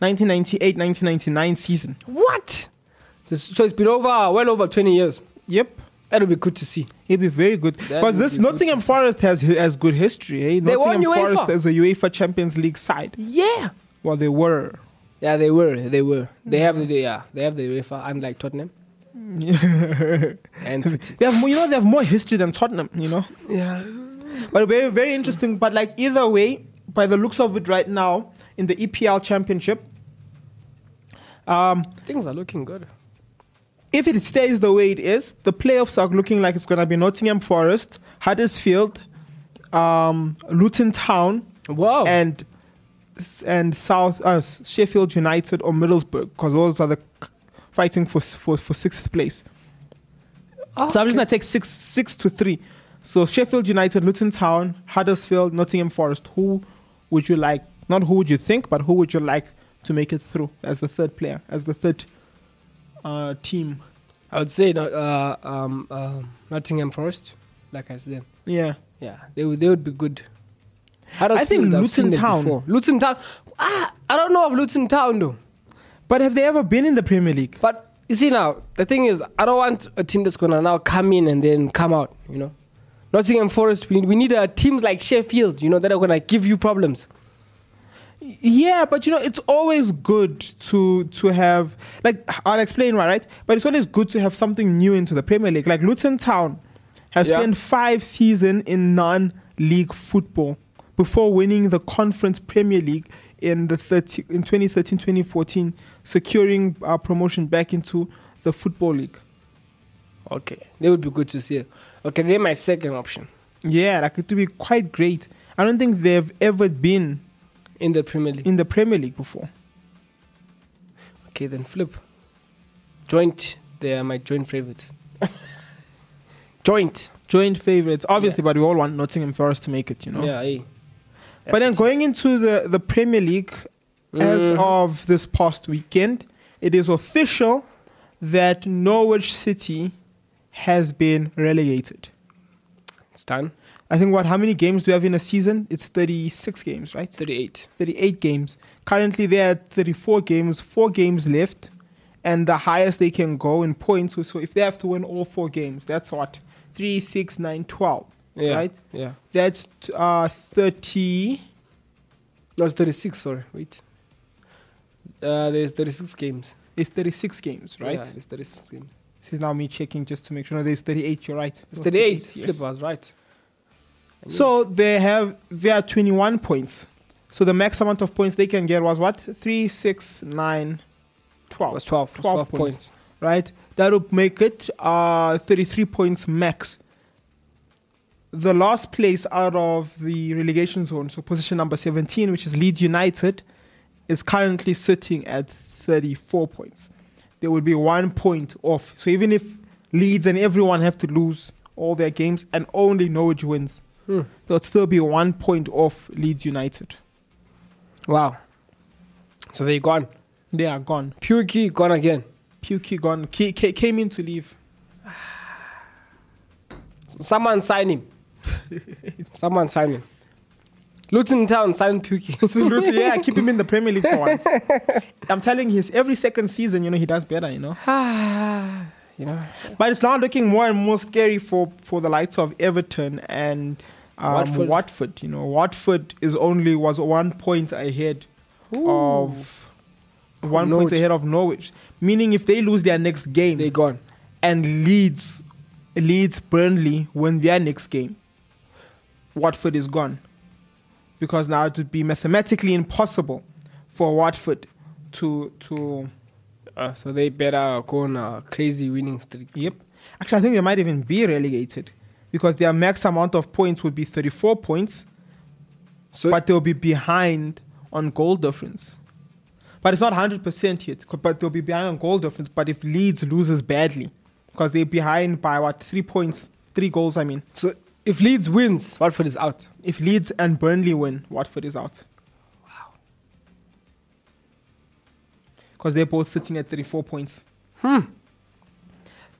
1998-1999 0.00 1.56
season. 1.56 1.96
What? 2.06 2.68
So, 3.24 3.36
so 3.36 3.64
it's 3.64 3.72
been 3.72 3.88
over 3.88 4.08
well 4.08 4.50
over 4.50 4.68
twenty 4.68 4.94
years. 4.94 5.20
Yep. 5.48 5.80
That 6.10 6.20
would 6.20 6.28
be 6.28 6.36
good 6.36 6.54
to 6.56 6.66
see. 6.66 6.86
It'd 7.08 7.20
be 7.20 7.28
very 7.28 7.56
good 7.56 7.76
because 7.76 8.18
this 8.18 8.36
be 8.36 8.42
Nottingham. 8.42 8.80
Forest 8.80 9.20
has 9.22 9.40
has 9.40 9.74
good 9.76 9.94
history. 9.94 10.58
Eh? 10.58 10.60
They 10.62 10.76
won 10.76 11.00
Nottingham 11.00 11.12
UEFA. 11.12 11.34
Forest 11.34 11.50
is 11.50 11.66
a 11.66 11.72
UEFA 11.72 12.12
Champions 12.12 12.56
League 12.56 12.78
side. 12.78 13.14
Yeah. 13.18 13.70
Well, 14.04 14.16
they 14.16 14.28
were. 14.28 14.72
Yeah, 15.20 15.36
they 15.36 15.50
were. 15.50 15.76
They 15.76 16.02
were. 16.02 16.28
They 16.44 16.60
have 16.60 16.76
the 16.76 16.94
yeah. 16.94 17.22
They 17.34 17.42
have 17.42 17.56
the 17.56 17.66
UEFA, 17.68 18.02
unlike 18.08 18.38
Tottenham 18.38 18.70
and 20.64 20.84
City. 20.86 21.16
They 21.18 21.26
have 21.26 21.40
more, 21.40 21.48
you 21.48 21.56
know, 21.56 21.66
they 21.66 21.74
have 21.74 21.84
more 21.84 22.04
history 22.04 22.38
than 22.38 22.52
Tottenham. 22.52 22.90
You 22.94 23.08
know. 23.08 23.24
Yeah. 23.48 23.82
But 24.52 24.68
very, 24.68 24.90
very 24.90 25.14
interesting. 25.14 25.56
But 25.56 25.72
like 25.72 25.94
either 25.96 26.28
way, 26.28 26.64
by 26.92 27.06
the 27.06 27.16
looks 27.16 27.40
of 27.40 27.56
it 27.56 27.66
right 27.66 27.88
now 27.88 28.30
in 28.56 28.66
the 28.66 28.76
EPL 28.76 29.22
Championship, 29.22 29.84
um, 31.46 31.84
Things 32.06 32.26
are 32.26 32.34
looking 32.34 32.64
good. 32.64 32.86
if 33.92 34.06
it 34.08 34.24
stays 34.24 34.60
the 34.60 34.72
way 34.72 34.90
it 34.90 34.98
is, 35.00 35.34
the 35.44 35.52
playoffs 35.52 35.96
are 35.98 36.08
looking 36.08 36.40
like 36.40 36.56
it's 36.56 36.66
going 36.66 36.78
to 36.78 36.86
be 36.86 36.96
Nottingham 36.96 37.40
Forest, 37.40 37.98
Huddersfield, 38.20 39.02
um, 39.72 40.36
Luton 40.50 40.92
Town, 40.92 41.46
Wow. 41.68 42.04
and 42.06 42.44
and 43.46 43.74
South 43.74 44.20
uh, 44.22 44.42
Sheffield 44.42 45.14
United 45.14 45.62
or 45.62 45.72
Middlesbrough, 45.72 46.30
because 46.30 46.52
those 46.52 46.80
are 46.80 46.86
the 46.86 46.98
fighting 47.72 48.04
for 48.06 48.20
for 48.20 48.56
for 48.58 48.74
sixth 48.74 49.10
place. 49.10 49.42
So 50.76 51.00
I'm 51.00 51.06
just 51.06 51.16
gonna 51.16 51.24
take 51.24 51.42
six 51.42 51.70
six 51.70 52.14
to 52.16 52.28
three. 52.28 52.60
So 53.02 53.24
Sheffield 53.24 53.68
United, 53.68 54.04
Luton 54.04 54.30
Town, 54.30 54.74
Huddersfield, 54.86 55.54
Nottingham 55.54 55.88
Forest. 55.90 56.28
Who 56.34 56.62
would 57.10 57.28
you 57.28 57.36
like? 57.36 57.62
Not 57.88 58.04
who 58.04 58.14
would 58.16 58.30
you 58.30 58.38
think, 58.38 58.68
but 58.68 58.82
who 58.82 58.94
would 58.94 59.14
you 59.14 59.20
like 59.20 59.46
to 59.84 59.92
make 59.92 60.12
it 60.12 60.20
through 60.22 60.50
as 60.62 60.80
the 60.80 60.88
third 60.88 61.16
player, 61.16 61.40
as 61.48 61.64
the 61.64 61.74
third 61.74 62.04
uh, 63.04 63.34
team? 63.42 63.82
I 64.32 64.38
would 64.40 64.50
say 64.50 64.72
not- 64.72 64.92
uh, 64.92 65.36
um, 65.42 65.86
uh, 65.90 66.22
Nottingham 66.50 66.90
Forest, 66.90 67.32
like 67.72 67.90
I 67.90 67.96
said. 67.96 68.24
Yeah, 68.44 68.74
Yeah, 69.00 69.16
they 69.34 69.44
would, 69.44 69.60
they 69.60 69.68
would 69.68 69.84
be 69.84 69.92
good. 69.92 70.22
I 71.20 71.44
think 71.44 71.72
Luton 71.72 72.10
Town. 72.12 72.62
Luton 72.66 72.98
Town. 72.98 73.16
Ah, 73.58 73.92
I 74.10 74.16
don't 74.16 74.32
know 74.32 74.46
of 74.46 74.52
Luton 74.52 74.88
Town 74.88 75.18
though. 75.18 75.36
but 76.08 76.20
have 76.20 76.34
they 76.34 76.44
ever 76.44 76.62
been 76.62 76.84
in 76.84 76.94
the 76.94 77.02
Premier 77.02 77.32
League? 77.32 77.56
But 77.60 77.92
you 78.08 78.14
see 78.16 78.30
now, 78.30 78.62
the 78.76 78.84
thing 78.84 79.06
is, 79.06 79.22
I 79.38 79.44
don't 79.44 79.56
want 79.56 79.88
a 79.96 80.04
team 80.04 80.24
that's 80.24 80.36
gonna 80.36 80.60
now 80.60 80.78
come 80.78 81.12
in 81.12 81.26
and 81.28 81.42
then 81.42 81.70
come 81.70 81.92
out. 81.94 82.14
You 82.28 82.38
know, 82.38 82.50
Nottingham 83.12 83.48
Forest. 83.48 83.88
We 83.88 84.00
we 84.00 84.14
need 84.16 84.32
uh, 84.32 84.46
teams 84.48 84.82
like 84.82 85.00
Sheffield. 85.00 85.62
You 85.62 85.70
know, 85.70 85.78
that 85.78 85.90
are 85.92 85.98
gonna 85.98 86.20
give 86.20 86.46
you 86.46 86.56
problems. 86.56 87.06
Yeah, 88.20 88.86
but 88.86 89.06
you 89.06 89.12
know, 89.12 89.18
it's 89.18 89.38
always 89.40 89.92
good 89.92 90.40
to 90.40 91.04
to 91.04 91.28
have 91.28 91.76
like 92.02 92.28
I'll 92.46 92.58
explain 92.60 92.96
why, 92.96 93.06
right? 93.06 93.26
But 93.46 93.56
it's 93.56 93.66
always 93.66 93.86
good 93.86 94.08
to 94.10 94.20
have 94.20 94.34
something 94.34 94.78
new 94.78 94.94
into 94.94 95.14
the 95.14 95.22
Premier 95.22 95.50
League. 95.52 95.66
Like 95.66 95.82
Luton 95.82 96.18
Town 96.18 96.58
has 97.10 97.28
Yeah. 97.28 97.38
spent 97.38 97.56
five 97.56 98.02
seasons 98.02 98.62
in 98.66 98.94
non-league 98.94 99.92
football 99.92 100.56
before 100.96 101.32
winning 101.32 101.68
the 101.68 101.78
Conference 101.80 102.38
Premier 102.38 102.80
League 102.80 103.06
in 103.38 103.68
the 103.68 103.76
30, 103.76 104.24
in 104.30 104.42
2013-2014, 104.42 105.74
securing 106.04 106.74
uh, 106.82 106.96
promotion 106.96 107.46
back 107.46 107.74
into 107.74 108.08
the 108.44 108.52
Football 108.52 108.94
League. 108.94 109.18
Okay, 110.30 110.58
they 110.80 110.88
would 110.88 111.02
be 111.02 111.10
good 111.10 111.28
to 111.28 111.40
see. 111.42 111.64
Okay, 112.04 112.22
they're 112.22 112.38
my 112.40 112.54
second 112.54 112.94
option 112.94 113.28
Yeah, 113.62 114.00
like 114.00 114.18
it 114.18 114.28
would 114.28 114.36
be 114.36 114.46
quite 114.46 114.90
great. 114.90 115.28
I 115.58 115.64
don't 115.64 115.78
think 115.78 116.00
they've 116.00 116.32
ever 116.40 116.68
been 116.68 117.20
in 117.80 117.92
the 117.92 118.02
Premier 118.02 118.32
League. 118.32 118.46
in 118.46 118.56
the 118.56 118.64
Premier 118.64 118.98
League 118.98 119.16
before. 119.16 119.48
Okay, 121.28 121.46
then 121.46 121.64
flip. 121.64 121.94
Joint. 123.08 123.56
They 123.80 123.92
are 123.94 124.04
my 124.04 124.18
joint 124.18 124.48
favorites. 124.48 124.90
joint. 126.64 127.10
Joint 127.28 127.60
favorites, 127.60 128.06
obviously, 128.08 128.42
but 128.42 128.56
we 128.56 128.62
all 128.62 128.76
want 128.76 128.94
Nottingham 128.94 129.32
Forest 129.32 129.64
to 129.64 129.70
make 129.70 129.90
it, 129.90 130.06
you 130.06 130.12
know. 130.12 130.24
Yeah. 130.24 130.40
eh. 130.40 130.58
But 131.50 131.58
then 131.60 131.72
going 131.72 132.02
into 132.02 132.38
the, 132.38 132.64
the 132.68 132.80
Premier 132.80 133.20
League 133.20 133.52
as 134.14 134.42
Mhm. 134.50 134.58
of 134.58 135.06
this 135.06 135.26
past 135.26 135.68
weekend, 135.68 136.24
it 136.60 136.74
is 136.74 136.88
official 136.88 137.64
that 138.22 138.64
Norwich 138.66 139.34
City 139.34 139.92
has 140.52 140.92
been 140.92 141.30
relegated. 141.36 142.08
it's 143.12 143.24
done. 143.24 143.50
I 143.90 143.98
think 143.98 144.12
what 144.12 144.26
how 144.26 144.36
many 144.36 144.52
games 144.54 144.82
do 144.82 144.90
we 144.90 144.92
have 144.94 145.04
in 145.04 145.14
a 145.14 145.18
season? 145.20 145.66
It's 145.70 145.86
36 145.86 146.62
games, 146.64 146.94
right? 146.94 147.10
38. 147.12 147.68
38 147.78 148.20
games. 148.20 148.56
Currently 148.84 149.26
they're 149.26 149.50
at 149.52 149.70
34 149.70 150.22
games, 150.22 150.60
4 150.60 150.90
games 150.90 151.26
left, 151.28 151.70
and 152.24 152.46
the 152.48 152.56
highest 152.56 152.98
they 152.98 153.10
can 153.12 153.36
go 153.36 153.62
in 153.62 153.74
points 153.74 154.14
so 154.28 154.38
if 154.40 154.54
they 154.54 154.60
have 154.60 154.78
to 154.78 154.86
win 154.88 155.04
all 155.04 155.24
4 155.24 155.48
games, 155.48 155.84
that's 155.84 156.10
what 156.10 156.38
3 156.74 156.98
6 157.00 157.38
9 157.38 157.64
12, 157.64 158.06
Yeah. 158.34 158.54
right? 158.54 158.72
Yeah. 158.92 159.12
That's 159.32 159.68
uh 159.94 160.28
30 160.28 161.40
No, 162.58 162.64
it's 162.64 162.74
36. 162.74 163.18
Sorry. 163.20 163.42
Wait. 163.52 163.80
Uh, 165.22 165.50
there's 165.50 165.72
36 165.72 166.14
games. 166.16 166.54
it's 166.76 166.90
36 166.90 167.40
games, 167.40 167.80
right? 167.80 167.98
Yeah, 167.98 168.10
there's 168.12 168.24
36 168.24 168.68
games. 168.68 168.86
This 169.22 169.32
is 169.34 169.40
now 169.40 169.52
me 169.52 169.68
checking 169.68 170.04
just 170.04 170.24
to 170.26 170.32
make 170.32 170.46
sure. 170.46 170.58
No, 170.58 170.64
there's 170.64 170.80
38. 170.82 171.26
You're 171.28 171.36
right. 171.36 171.52
It's 171.54 171.62
It 171.62 171.68
was 171.70 171.78
38. 171.80 172.36
yes. 172.36 172.46
Flip 172.56 172.60
was 172.60 172.82
right. 172.82 173.12
So 174.28 174.64
they 174.64 174.98
have 174.98 175.36
they 175.50 175.70
are 175.70 175.82
21 175.82 176.38
points. 176.40 176.86
So 177.30 177.44
the 177.44 177.54
max 177.54 177.80
amount 177.80 178.02
of 178.02 178.14
points 178.14 178.36
they 178.36 178.46
can 178.46 178.66
get 178.66 178.82
was 178.82 178.98
what? 178.98 179.20
3, 179.20 179.68
6, 179.68 180.22
9, 180.22 180.68
it 180.70 180.80
12. 181.50 181.74
was 181.74 181.84
12. 181.84 182.14
12 182.14 182.22
12, 182.22 182.48
points. 182.48 182.58
points. 182.58 182.90
Right? 183.20 183.52
That 183.76 183.92
would 183.92 184.12
make 184.12 184.40
it 184.40 184.70
uh, 184.78 185.38
33 185.38 185.84
points 185.84 186.26
max. 186.26 186.78
The 188.30 188.54
last 188.54 188.92
place 188.92 189.26
out 189.32 189.54
of 189.54 189.98
the 189.98 190.34
relegation 190.34 190.86
zone, 190.86 191.10
so 191.10 191.22
position 191.22 191.58
number 191.58 191.76
17, 191.76 192.30
which 192.30 192.46
is 192.46 192.56
Leeds 192.56 192.82
United, 192.82 193.42
is 194.08 194.22
currently 194.22 194.74
sitting 194.74 195.26
at 195.26 195.50
34 195.50 196.48
points. 196.48 196.90
There 197.40 197.50
will 197.50 197.60
be 197.60 197.74
one 197.74 198.10
point 198.10 198.56
off. 198.62 198.92
So 198.96 199.10
even 199.10 199.32
if 199.32 199.44
Leeds 199.92 200.26
and 200.26 200.38
everyone 200.38 200.82
have 200.82 200.98
to 200.98 201.06
lose 201.06 201.52
all 201.76 201.94
their 201.94 202.10
games 202.10 202.46
and 202.52 202.66
only 202.74 203.08
Norwich 203.08 203.44
wins, 203.44 203.80
There 204.06 204.24
would 204.48 204.64
still 204.64 204.86
be 204.86 205.00
one 205.00 205.32
point 205.32 205.68
off 205.70 206.08
Leeds 206.10 206.44
United. 206.44 206.96
Wow. 208.06 208.36
So 209.52 209.64
they're 209.64 209.80
gone. 209.80 210.06
They 210.52 210.66
are 210.66 210.78
gone. 210.78 211.14
Pukki 211.20 211.72
gone 211.72 211.92
again. 211.92 212.24
Pukki 212.62 213.00
gone. 213.00 213.26
K- 213.26 213.52
K- 213.52 213.72
came 213.72 213.98
in 213.98 214.08
to 214.10 214.22
leave. 214.22 214.54
Someone 217.20 217.60
sign 217.60 217.88
him. 217.90 218.06
Someone 219.32 219.68
sign 219.68 219.92
him. 219.92 220.02
Luton 221.12 221.46
Town 221.46 221.72
sign 221.74 222.00
Pukki. 222.00 222.34
Absolutely, 222.42 222.98
yeah. 222.98 223.16
Keep 223.22 223.38
him 223.38 223.48
in 223.48 223.56
the 223.56 223.64
Premier 223.64 223.92
League 223.92 224.02
for 224.08 224.18
once. 224.18 224.44
I'm 225.28 225.40
telling 225.40 225.70
you, 225.70 225.76
his 225.76 225.90
every 225.92 226.16
second 226.16 226.48
season, 226.48 226.82
you 226.82 226.90
know, 226.90 226.98
he 226.98 227.06
does 227.06 227.24
better. 227.24 227.50
You 227.50 227.58
know. 227.60 227.76
You 229.18 229.24
know, 229.24 229.40
But 229.78 229.92
it's 229.92 230.02
now 230.02 230.18
looking 230.18 230.46
more 230.46 230.66
and 230.66 230.76
more 230.76 230.98
scary 230.98 231.38
for, 231.38 231.72
for 231.84 232.02
the 232.02 232.08
likes 232.10 232.36
of 232.36 232.54
Everton 232.60 233.20
and 233.20 233.82
um, 234.18 234.32
Watford. 234.34 234.68
Watford. 234.68 235.22
You 235.22 235.28
know, 235.28 235.44
Watford 235.44 236.14
is 236.20 236.34
only 236.36 236.74
was 236.74 236.98
one 237.00 237.32
point 237.32 237.72
ahead 237.72 238.26
of 238.74 239.68
one 240.40 240.50
point 240.50 240.68
Norwich. 240.70 240.92
ahead 240.92 241.10
of 241.10 241.24
Norwich. 241.24 241.72
Meaning, 242.00 242.32
if 242.32 242.46
they 242.46 242.62
lose 242.62 242.82
their 242.82 242.98
next 242.98 243.32
game 243.32 243.58
they're 243.58 243.70
gone. 243.70 243.98
and 244.42 244.84
Leeds 244.84 245.42
Leeds 245.94 246.40
Burnley 246.40 247.08
win 247.14 247.40
their 247.40 247.58
next 247.58 247.86
game, 247.88 248.16
Watford 249.34 249.76
is 249.76 249.86
gone. 249.86 250.18
Because 251.18 251.48
now 251.48 251.64
it 251.64 251.76
would 251.78 251.90
be 251.90 252.02
mathematically 252.02 252.74
impossible 252.74 253.42
for 253.90 254.14
Watford 254.14 254.66
to 255.12 255.50
to 255.60 256.08
Uh, 256.76 256.92
so 256.92 257.10
they 257.10 257.30
better 257.30 257.82
go 257.86 258.00
on 258.00 258.16
a 258.16 258.42
crazy 258.50 258.90
winning 258.90 259.18
streak. 259.20 259.48
Yep. 259.54 259.74
Actually, 260.20 260.38
I 260.38 260.40
think 260.42 260.54
they 260.54 260.60
might 260.60 260.78
even 260.78 261.00
be 261.00 261.24
relegated 261.26 261.90
because 262.36 262.56
their 262.56 262.70
max 262.70 263.02
amount 263.06 263.34
of 263.34 263.50
points 263.50 263.82
would 263.82 263.94
be 263.94 264.04
34 264.04 264.56
points, 264.56 265.06
So 266.10 266.30
but 266.30 266.46
they'll 266.46 266.60
be 266.60 266.74
behind 266.74 267.62
on 267.90 268.10
goal 268.10 268.36
difference. 268.36 268.96
But 269.80 269.94
it's 269.94 270.02
not 270.02 270.12
100% 270.12 270.86
yet, 270.86 271.06
but 271.22 271.40
they'll 271.40 271.48
be 271.48 271.62
behind 271.62 271.86
on 271.86 271.96
goal 271.96 272.18
difference. 272.18 272.50
But 272.50 272.68
if 272.68 272.84
Leeds 272.84 273.22
loses 273.22 273.62
badly, 273.62 274.10
because 274.52 274.72
they're 274.72 274.84
behind 274.84 275.40
by 275.40 275.58
what, 275.58 275.82
three 275.82 276.02
points, 276.02 276.50
three 276.74 276.90
goals, 276.90 277.16
I 277.16 277.24
mean. 277.24 277.42
so 277.54 277.74
if 278.04 278.20
Leeds 278.20 278.50
wins, 278.50 279.00
Watford 279.00 279.26
is 279.26 279.36
out. 279.38 279.66
If 279.82 279.98
Leeds 279.98 280.30
and 280.32 280.58
Burnley 280.58 280.92
win, 280.92 281.24
Watford 281.30 281.64
is 281.64 281.74
out. 281.74 282.04
Wow. 282.64 282.92
Because 285.72 285.94
they're 285.94 286.04
both 286.04 286.28
sitting 286.30 286.58
at 286.58 286.68
34 286.68 287.02
points. 287.02 287.44
Hmm. 287.76 288.00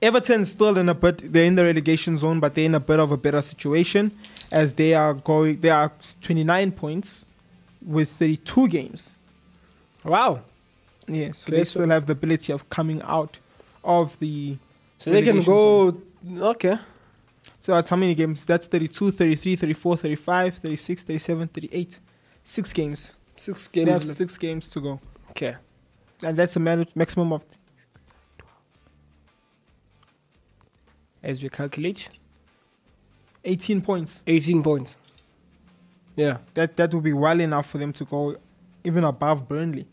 Everton's 0.01 0.51
still 0.51 0.77
in 0.77 0.89
a 0.89 0.93
bit, 0.93 1.31
they're 1.33 1.45
in 1.45 1.55
the 1.55 1.63
relegation 1.63 2.17
zone, 2.17 2.39
but 2.39 2.53
they're 2.53 2.65
in 2.65 2.75
a 2.75 2.79
bit 2.79 2.99
of 2.99 3.11
a 3.11 3.17
better 3.17 3.41
situation 3.41 4.11
as 4.51 4.73
they 4.73 4.93
are 4.93 5.13
going, 5.15 5.59
they 5.61 5.69
are 5.71 5.91
29 6.21 6.71
points 6.73 7.25
with 7.85 8.11
32 8.11 8.67
games. 8.67 9.15
Wow. 10.03 10.41
Yes, 11.07 11.39
so 11.39 11.47
Okay, 11.47 11.57
they 11.57 11.63
so- 11.63 11.79
still 11.79 11.89
have 11.89 12.05
the 12.05 12.11
ability 12.13 12.53
of 12.53 12.69
coming 12.69 13.01
out 13.01 13.39
of 13.83 14.17
the. 14.19 14.57
So 14.99 15.11
they 15.11 15.21
can 15.21 15.41
go. 15.43 15.97
Okay. 16.39 16.77
So 17.61 17.73
that's 17.73 17.89
how 17.89 17.95
many 17.95 18.13
games? 18.15 18.45
That's 18.45 18.67
32, 18.67 19.11
33, 19.11 19.55
34, 19.55 19.97
35, 19.97 20.55
36, 20.57 21.03
37, 21.03 21.47
38. 21.47 21.99
Six 22.43 22.73
games. 22.73 23.11
Six 23.35 23.67
They 23.67 23.85
games 23.85 23.91
have 23.99 24.05
left. 24.07 24.17
six 24.17 24.37
games 24.37 24.67
to 24.69 24.81
go. 24.81 24.99
Okay. 25.31 25.55
And 26.23 26.37
that's 26.37 26.55
a 26.55 26.59
man- 26.59 26.87
maximum 26.95 27.31
of 27.33 27.41
As 31.23 31.41
we 31.41 31.49
calculate, 31.49 32.09
18 33.43 33.81
points. 33.81 34.21
18 34.27 34.61
points. 34.61 34.95
Yeah. 36.15 36.37
That 36.53 36.75
that 36.77 36.93
would 36.93 37.03
be 37.03 37.13
well 37.13 37.39
enough 37.39 37.69
for 37.69 37.77
them 37.77 37.93
to 37.93 38.05
go 38.05 38.35
even 38.83 39.03
above 39.03 39.47
Burnley. 39.47 39.87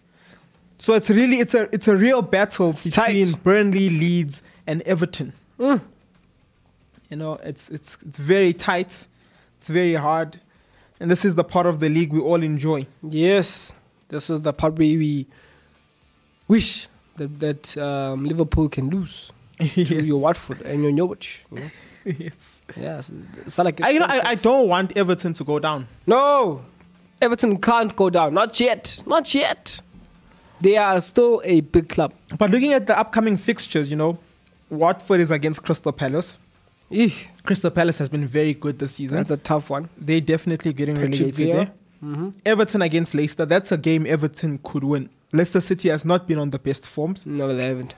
So 0.78 0.94
it's 0.94 1.10
really 1.10 1.38
it's 1.40 1.54
a 1.54 1.72
it's 1.72 1.88
a 1.88 1.96
real 1.96 2.22
battle 2.22 2.70
It's 2.70 2.84
between 2.84 3.32
tight. 3.32 3.42
Burnley, 3.44 3.90
Leeds, 3.90 4.42
and 4.66 4.82
Everton. 4.82 5.32
Mm. 5.58 5.80
You 7.10 7.16
know, 7.16 7.34
it's 7.42 7.68
it's 7.70 7.96
it's 8.06 8.18
very 8.18 8.52
tight. 8.52 9.06
It's 9.58 9.68
very 9.68 9.94
hard. 9.94 10.40
And 11.00 11.10
this 11.10 11.24
is 11.24 11.34
the 11.34 11.44
part 11.44 11.66
of 11.66 11.80
the 11.80 11.88
league 11.88 12.12
we 12.12 12.20
all 12.20 12.42
enjoy. 12.42 12.86
Yes. 13.02 13.72
This 14.08 14.30
is 14.30 14.42
the 14.42 14.52
part 14.52 14.74
where 14.74 14.86
we 14.98 15.26
wish 16.48 16.88
that, 17.16 17.40
that 17.40 17.76
um, 17.78 18.24
Liverpool 18.24 18.68
can 18.68 18.90
lose 18.90 19.32
to 19.74 19.80
yes. 19.80 20.06
your 20.06 20.20
Watford 20.20 20.62
and 20.62 20.82
your 20.82 20.92
Norwich. 20.92 21.44
You 21.50 21.58
know? 21.58 21.70
yes. 22.04 22.62
Yes. 22.76 23.12
It's 23.46 23.56
not 23.56 23.64
like 23.64 23.80
it's 23.80 23.86
I, 23.86 23.90
you 23.90 24.00
know, 24.00 24.06
I, 24.06 24.30
I 24.30 24.34
don't 24.34 24.68
want 24.68 24.96
Everton 24.96 25.32
to 25.34 25.44
go 25.44 25.58
down. 25.58 25.86
No, 26.06 26.64
Everton 27.20 27.58
can't 27.58 27.94
go 27.96 28.10
down. 28.10 28.34
Not 28.34 28.58
yet. 28.60 29.02
Not 29.06 29.34
yet. 29.34 29.80
They 30.60 30.76
are 30.76 31.00
still 31.00 31.42
a 31.44 31.60
big 31.60 31.88
club. 31.88 32.14
But 32.38 32.50
looking 32.50 32.72
at 32.72 32.86
the 32.86 32.98
upcoming 32.98 33.36
fixtures, 33.36 33.90
you 33.90 33.96
know, 33.96 34.18
Watford 34.70 35.20
is 35.20 35.30
against 35.30 35.62
Crystal 35.62 35.92
Palace. 35.92 36.38
Eesh, 36.90 37.26
Crystal 37.44 37.70
Palace 37.70 37.98
has 37.98 38.08
been 38.08 38.26
very 38.26 38.54
good 38.54 38.78
this 38.78 38.92
season. 38.92 39.16
that's 39.16 39.30
a 39.30 39.36
tough 39.36 39.70
one. 39.70 39.88
They're 39.96 40.20
definitely 40.20 40.72
getting 40.72 40.94
Patrick 40.96 41.12
relegated 41.12 41.56
there. 41.56 41.70
Mm-hmm. 42.02 42.28
Everton 42.44 42.82
against 42.82 43.14
Leicester, 43.14 43.46
that's 43.46 43.72
a 43.72 43.78
game 43.78 44.06
Everton 44.06 44.58
could 44.62 44.84
win. 44.84 45.08
Leicester 45.32 45.60
City 45.60 45.88
has 45.88 46.04
not 46.04 46.28
been 46.28 46.38
on 46.38 46.50
the 46.50 46.58
best 46.58 46.86
forms. 46.86 47.24
No, 47.26 47.54
they 47.54 47.66
haven't. 47.66 47.94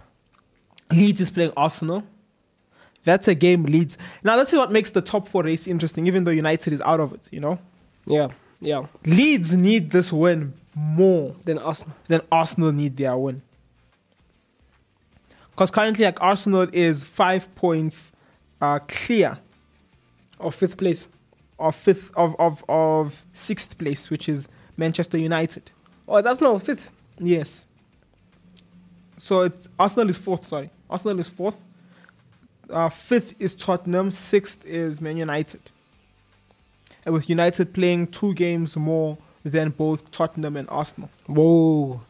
Leeds 0.90 1.20
is 1.20 1.30
playing 1.30 1.52
Arsenal. 1.56 2.02
That's 3.04 3.28
a 3.28 3.34
game 3.34 3.64
Leeds. 3.64 3.96
Now, 4.24 4.36
this 4.36 4.52
is 4.52 4.58
what 4.58 4.72
makes 4.72 4.90
the 4.90 5.00
top 5.00 5.28
four 5.28 5.44
race 5.44 5.66
interesting, 5.66 6.06
even 6.06 6.24
though 6.24 6.30
United 6.32 6.72
is 6.72 6.80
out 6.80 7.00
of 7.00 7.12
it, 7.12 7.28
you 7.30 7.40
know? 7.40 7.58
Yeah, 8.06 8.28
yeah. 8.60 8.86
Leeds 9.04 9.52
need 9.52 9.90
this 9.90 10.12
win 10.12 10.54
more 10.74 11.34
Then 11.44 11.58
Arsenal. 11.58 11.94
than 12.08 12.20
Arsenal 12.32 12.72
need 12.72 12.96
their 12.96 13.16
win. 13.16 13.42
Because 15.50 15.70
currently, 15.70 16.04
like 16.04 16.20
Arsenal 16.20 16.68
is 16.72 17.04
five 17.04 17.52
points 17.54 18.12
uh, 18.60 18.78
clear 18.86 19.38
of 20.40 20.54
fifth 20.54 20.76
place. 20.76 21.08
of 21.58 21.74
fifth 21.74 22.12
of, 22.16 22.34
of, 22.38 22.64
of 22.68 23.24
sixth 23.32 23.78
place, 23.78 24.10
which 24.10 24.28
is 24.28 24.48
Manchester 24.76 25.16
United. 25.18 25.70
Oh, 26.08 26.20
that's 26.22 26.40
not 26.40 26.62
fifth. 26.62 26.90
Yes. 27.18 27.65
So 29.26 29.40
it's 29.40 29.66
Arsenal 29.76 30.08
is 30.08 30.16
fourth. 30.16 30.46
Sorry, 30.46 30.70
Arsenal 30.88 31.18
is 31.18 31.28
fourth. 31.28 31.60
Uh, 32.70 32.88
fifth 32.88 33.34
is 33.40 33.56
Tottenham. 33.56 34.12
Sixth 34.12 34.64
is 34.64 35.00
Man 35.00 35.16
United. 35.16 35.62
And 37.04 37.12
with 37.12 37.28
United 37.28 37.74
playing 37.74 38.06
two 38.18 38.34
games 38.34 38.76
more 38.76 39.18
than 39.44 39.70
both 39.70 40.12
Tottenham 40.12 40.56
and 40.56 40.68
Arsenal. 40.70 41.10
Whoa. 41.26 42.00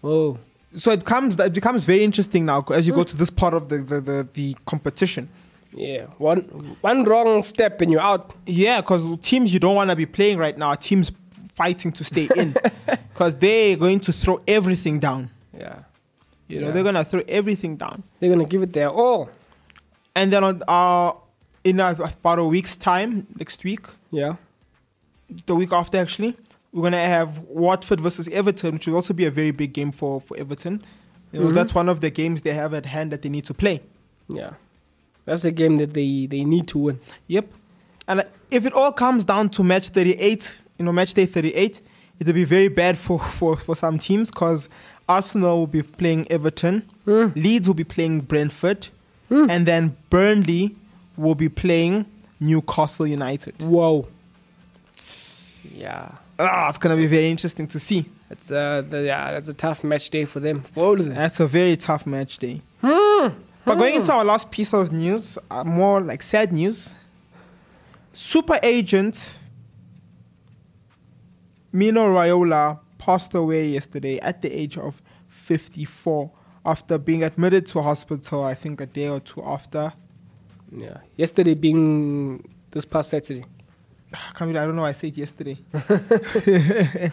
Whoa. 0.00 0.38
So 0.74 0.90
it 0.90 1.04
comes 1.04 1.38
it 1.38 1.52
becomes 1.52 1.84
very 1.84 2.02
interesting 2.02 2.46
now 2.46 2.64
as 2.72 2.86
you 2.86 2.94
go 2.94 3.04
to 3.04 3.14
this 3.14 3.28
part 3.28 3.52
of 3.52 3.68
the, 3.68 3.78
the, 3.78 4.00
the, 4.00 4.28
the 4.32 4.56
competition. 4.64 5.28
Yeah. 5.74 6.06
One 6.16 6.38
one 6.80 7.04
wrong 7.04 7.42
step 7.42 7.82
and 7.82 7.92
you're 7.92 8.00
out. 8.00 8.32
Yeah, 8.46 8.80
because 8.80 9.04
teams 9.20 9.52
you 9.52 9.60
don't 9.60 9.76
want 9.76 9.90
to 9.90 9.96
be 9.96 10.06
playing 10.06 10.38
right 10.38 10.56
now 10.56 10.68
are 10.68 10.78
teams 10.78 11.12
fighting 11.54 11.92
to 11.92 12.04
stay 12.04 12.26
in 12.36 12.56
because 13.12 13.34
they're 13.36 13.76
going 13.76 14.00
to 14.00 14.14
throw 14.14 14.40
everything 14.48 14.98
down. 14.98 15.28
Yeah. 15.52 15.80
You 16.48 16.60
know, 16.60 16.66
Yeah. 16.66 16.72
they're 16.72 16.82
going 16.82 16.94
to 16.94 17.04
throw 17.04 17.22
everything 17.28 17.76
down. 17.76 18.02
They're 18.20 18.30
gonna 18.30 18.46
give 18.46 18.62
it 18.62 18.72
their 18.72 18.88
all. 18.90 19.28
And 20.16 20.32
then 20.32 20.42
on 20.44 20.62
uh, 20.66 21.12
in 21.64 21.78
a, 21.80 21.90
about 21.92 22.38
a 22.38 22.44
week's 22.44 22.74
time, 22.76 23.26
next 23.38 23.62
week, 23.64 23.84
Yeah. 24.10 24.36
the 25.46 25.54
week 25.54 25.72
after 25.72 25.98
actually, 25.98 26.36
we're 26.72 26.82
gonna 26.84 27.06
have 27.06 27.38
Watford 27.40 28.00
versus 28.00 28.28
Everton, 28.28 28.74
which 28.74 28.86
will 28.86 28.94
also 28.96 29.12
be 29.14 29.26
a 29.26 29.30
very 29.30 29.50
big 29.50 29.72
game 29.74 29.92
for 29.92 30.20
for 30.22 30.36
Everton. 30.38 30.82
You 31.32 31.40
know, 31.40 31.46
Mhm. 31.50 31.54
that's 31.54 31.74
one 31.74 31.88
of 31.90 32.00
the 32.00 32.10
games 32.10 32.40
they 32.42 32.54
have 32.54 32.72
at 32.72 32.86
hand 32.86 33.12
that 33.12 33.20
they 33.22 33.28
need 33.28 33.44
to 33.44 33.54
play. 33.54 33.82
Yeah. 34.28 34.52
That's 35.26 35.44
a 35.44 35.50
game 35.52 35.76
that 35.76 35.92
they, 35.92 36.26
they 36.26 36.42
need 36.44 36.66
to 36.68 36.78
win. 36.78 37.00
Yep. 37.26 37.46
And 38.08 38.24
if 38.50 38.64
it 38.64 38.72
all 38.72 38.92
comes 38.92 39.26
down 39.26 39.50
to 39.50 39.62
match 39.62 39.90
38, 39.90 40.62
you 40.78 40.86
know, 40.86 40.92
match 40.92 41.12
day 41.12 41.26
38, 41.26 41.82
it'll 42.20 42.32
be 42.34 42.44
very 42.44 42.68
bad 42.68 42.96
for 42.98 43.18
for 43.18 43.56
for 43.56 43.74
some 43.76 43.98
teams 43.98 44.30
because 44.30 44.68
Arsenal 45.08 45.58
will 45.60 45.66
be 45.66 45.82
playing 45.82 46.26
Everton, 46.30 46.82
Hmm. 47.04 47.28
Leeds 47.34 47.66
will 47.68 47.74
be 47.74 47.84
playing 47.84 48.20
Brentford, 48.20 48.88
Hmm. 49.28 49.48
and 49.50 49.66
then 49.66 49.96
Burnley 50.10 50.76
will 51.16 51.34
be 51.34 51.48
playing 51.48 52.04
Newcastle 52.40 53.06
United. 53.06 53.60
Whoa. 53.62 54.06
Yeah. 55.74 56.10
Ah, 56.38 56.68
it's 56.68 56.78
gonna 56.78 56.96
be 56.96 57.06
very 57.06 57.30
interesting 57.30 57.66
to 57.68 57.80
see. 57.80 58.04
That's 58.28 58.50
uh 58.52 58.82
the, 58.88 59.02
yeah, 59.02 59.32
that's 59.32 59.48
a 59.48 59.54
tough 59.54 59.82
match 59.82 60.10
day 60.10 60.24
for 60.24 60.40
them. 60.40 60.62
For 60.62 60.84
all 60.84 60.92
of 61.00 61.04
them. 61.06 61.14
That's 61.14 61.40
a 61.40 61.46
very 61.46 61.76
tough 61.76 62.06
match 62.06 62.38
day. 62.38 62.62
But 62.80 63.74
going 63.76 63.96
into 63.96 64.10
our 64.12 64.24
last 64.24 64.50
piece 64.50 64.72
of 64.72 64.92
news, 64.92 65.36
uh, 65.50 65.62
more 65.62 66.00
like 66.00 66.22
sad 66.22 66.52
news. 66.52 66.94
Super 68.12 68.58
agent 68.62 69.34
Mino 71.72 72.06
Raiola 72.08 72.78
passed 72.98 73.34
away 73.34 73.68
yesterday 73.68 74.18
at 74.20 74.42
the 74.42 74.50
age 74.52 74.76
of 74.78 75.02
54 75.28 76.30
after 76.64 76.98
being 76.98 77.22
admitted 77.22 77.66
to 77.66 77.82
hospital, 77.82 78.42
I 78.44 78.54
think 78.54 78.80
a 78.80 78.86
day 78.86 79.08
or 79.08 79.20
two 79.20 79.42
after. 79.44 79.92
Yeah. 80.70 80.98
Yesterday 81.16 81.54
being 81.54 82.42
this 82.70 82.84
past 82.84 83.10
Saturday. 83.10 83.44
Believe- 84.38 84.56
I 84.56 84.64
don't 84.64 84.76
know 84.76 84.82
why 84.82 84.88
I 84.90 84.92
said 84.92 85.16
yesterday. 85.16 85.58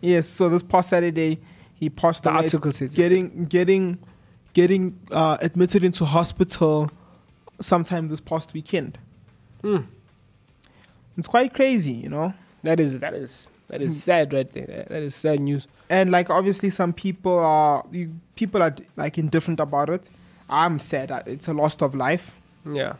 yes, 0.00 0.28
so 0.28 0.48
this 0.48 0.62
past 0.62 0.90
Saturday, 0.90 1.38
he 1.74 1.90
passed 1.90 2.22
The 2.24 2.30
away. 2.30 2.42
article 2.44 2.72
said 2.72 2.92
getting 2.94 3.44
getting 3.46 3.98
getting 4.52 4.98
uh, 5.10 5.36
admitted 5.40 5.84
into 5.84 6.04
hospital 6.04 6.90
sometime 7.60 8.08
this 8.08 8.20
past 8.20 8.52
weekend. 8.54 8.98
Hmm. 9.62 9.78
It's 11.18 11.28
quite 11.28 11.52
crazy, 11.54 11.92
you 11.92 12.08
know. 12.08 12.34
That 12.62 12.80
is 12.80 12.98
that 13.00 13.14
is 13.14 13.48
that 13.68 13.82
is 13.82 14.02
sad 14.02 14.32
right 14.32 14.50
there. 14.52 14.86
That- 14.88 15.02
is 15.02 15.14
sad 15.14 15.40
news. 15.40 15.66
And 15.90 16.10
like 16.10 16.30
obviously, 16.30 16.70
some 16.70 16.92
people 16.92 17.38
are 17.38 17.84
you- 17.92 18.14
people 18.36 18.62
are 18.62 18.74
like 18.96 19.18
indifferent 19.18 19.60
about 19.60 19.88
it. 19.90 20.10
I'm 20.48 20.78
sad. 20.78 21.08
that 21.08 21.26
It's 21.28 21.48
a 21.48 21.52
loss 21.52 21.74
of 21.82 21.94
life. 21.94 22.36
Yeah. 22.70 22.94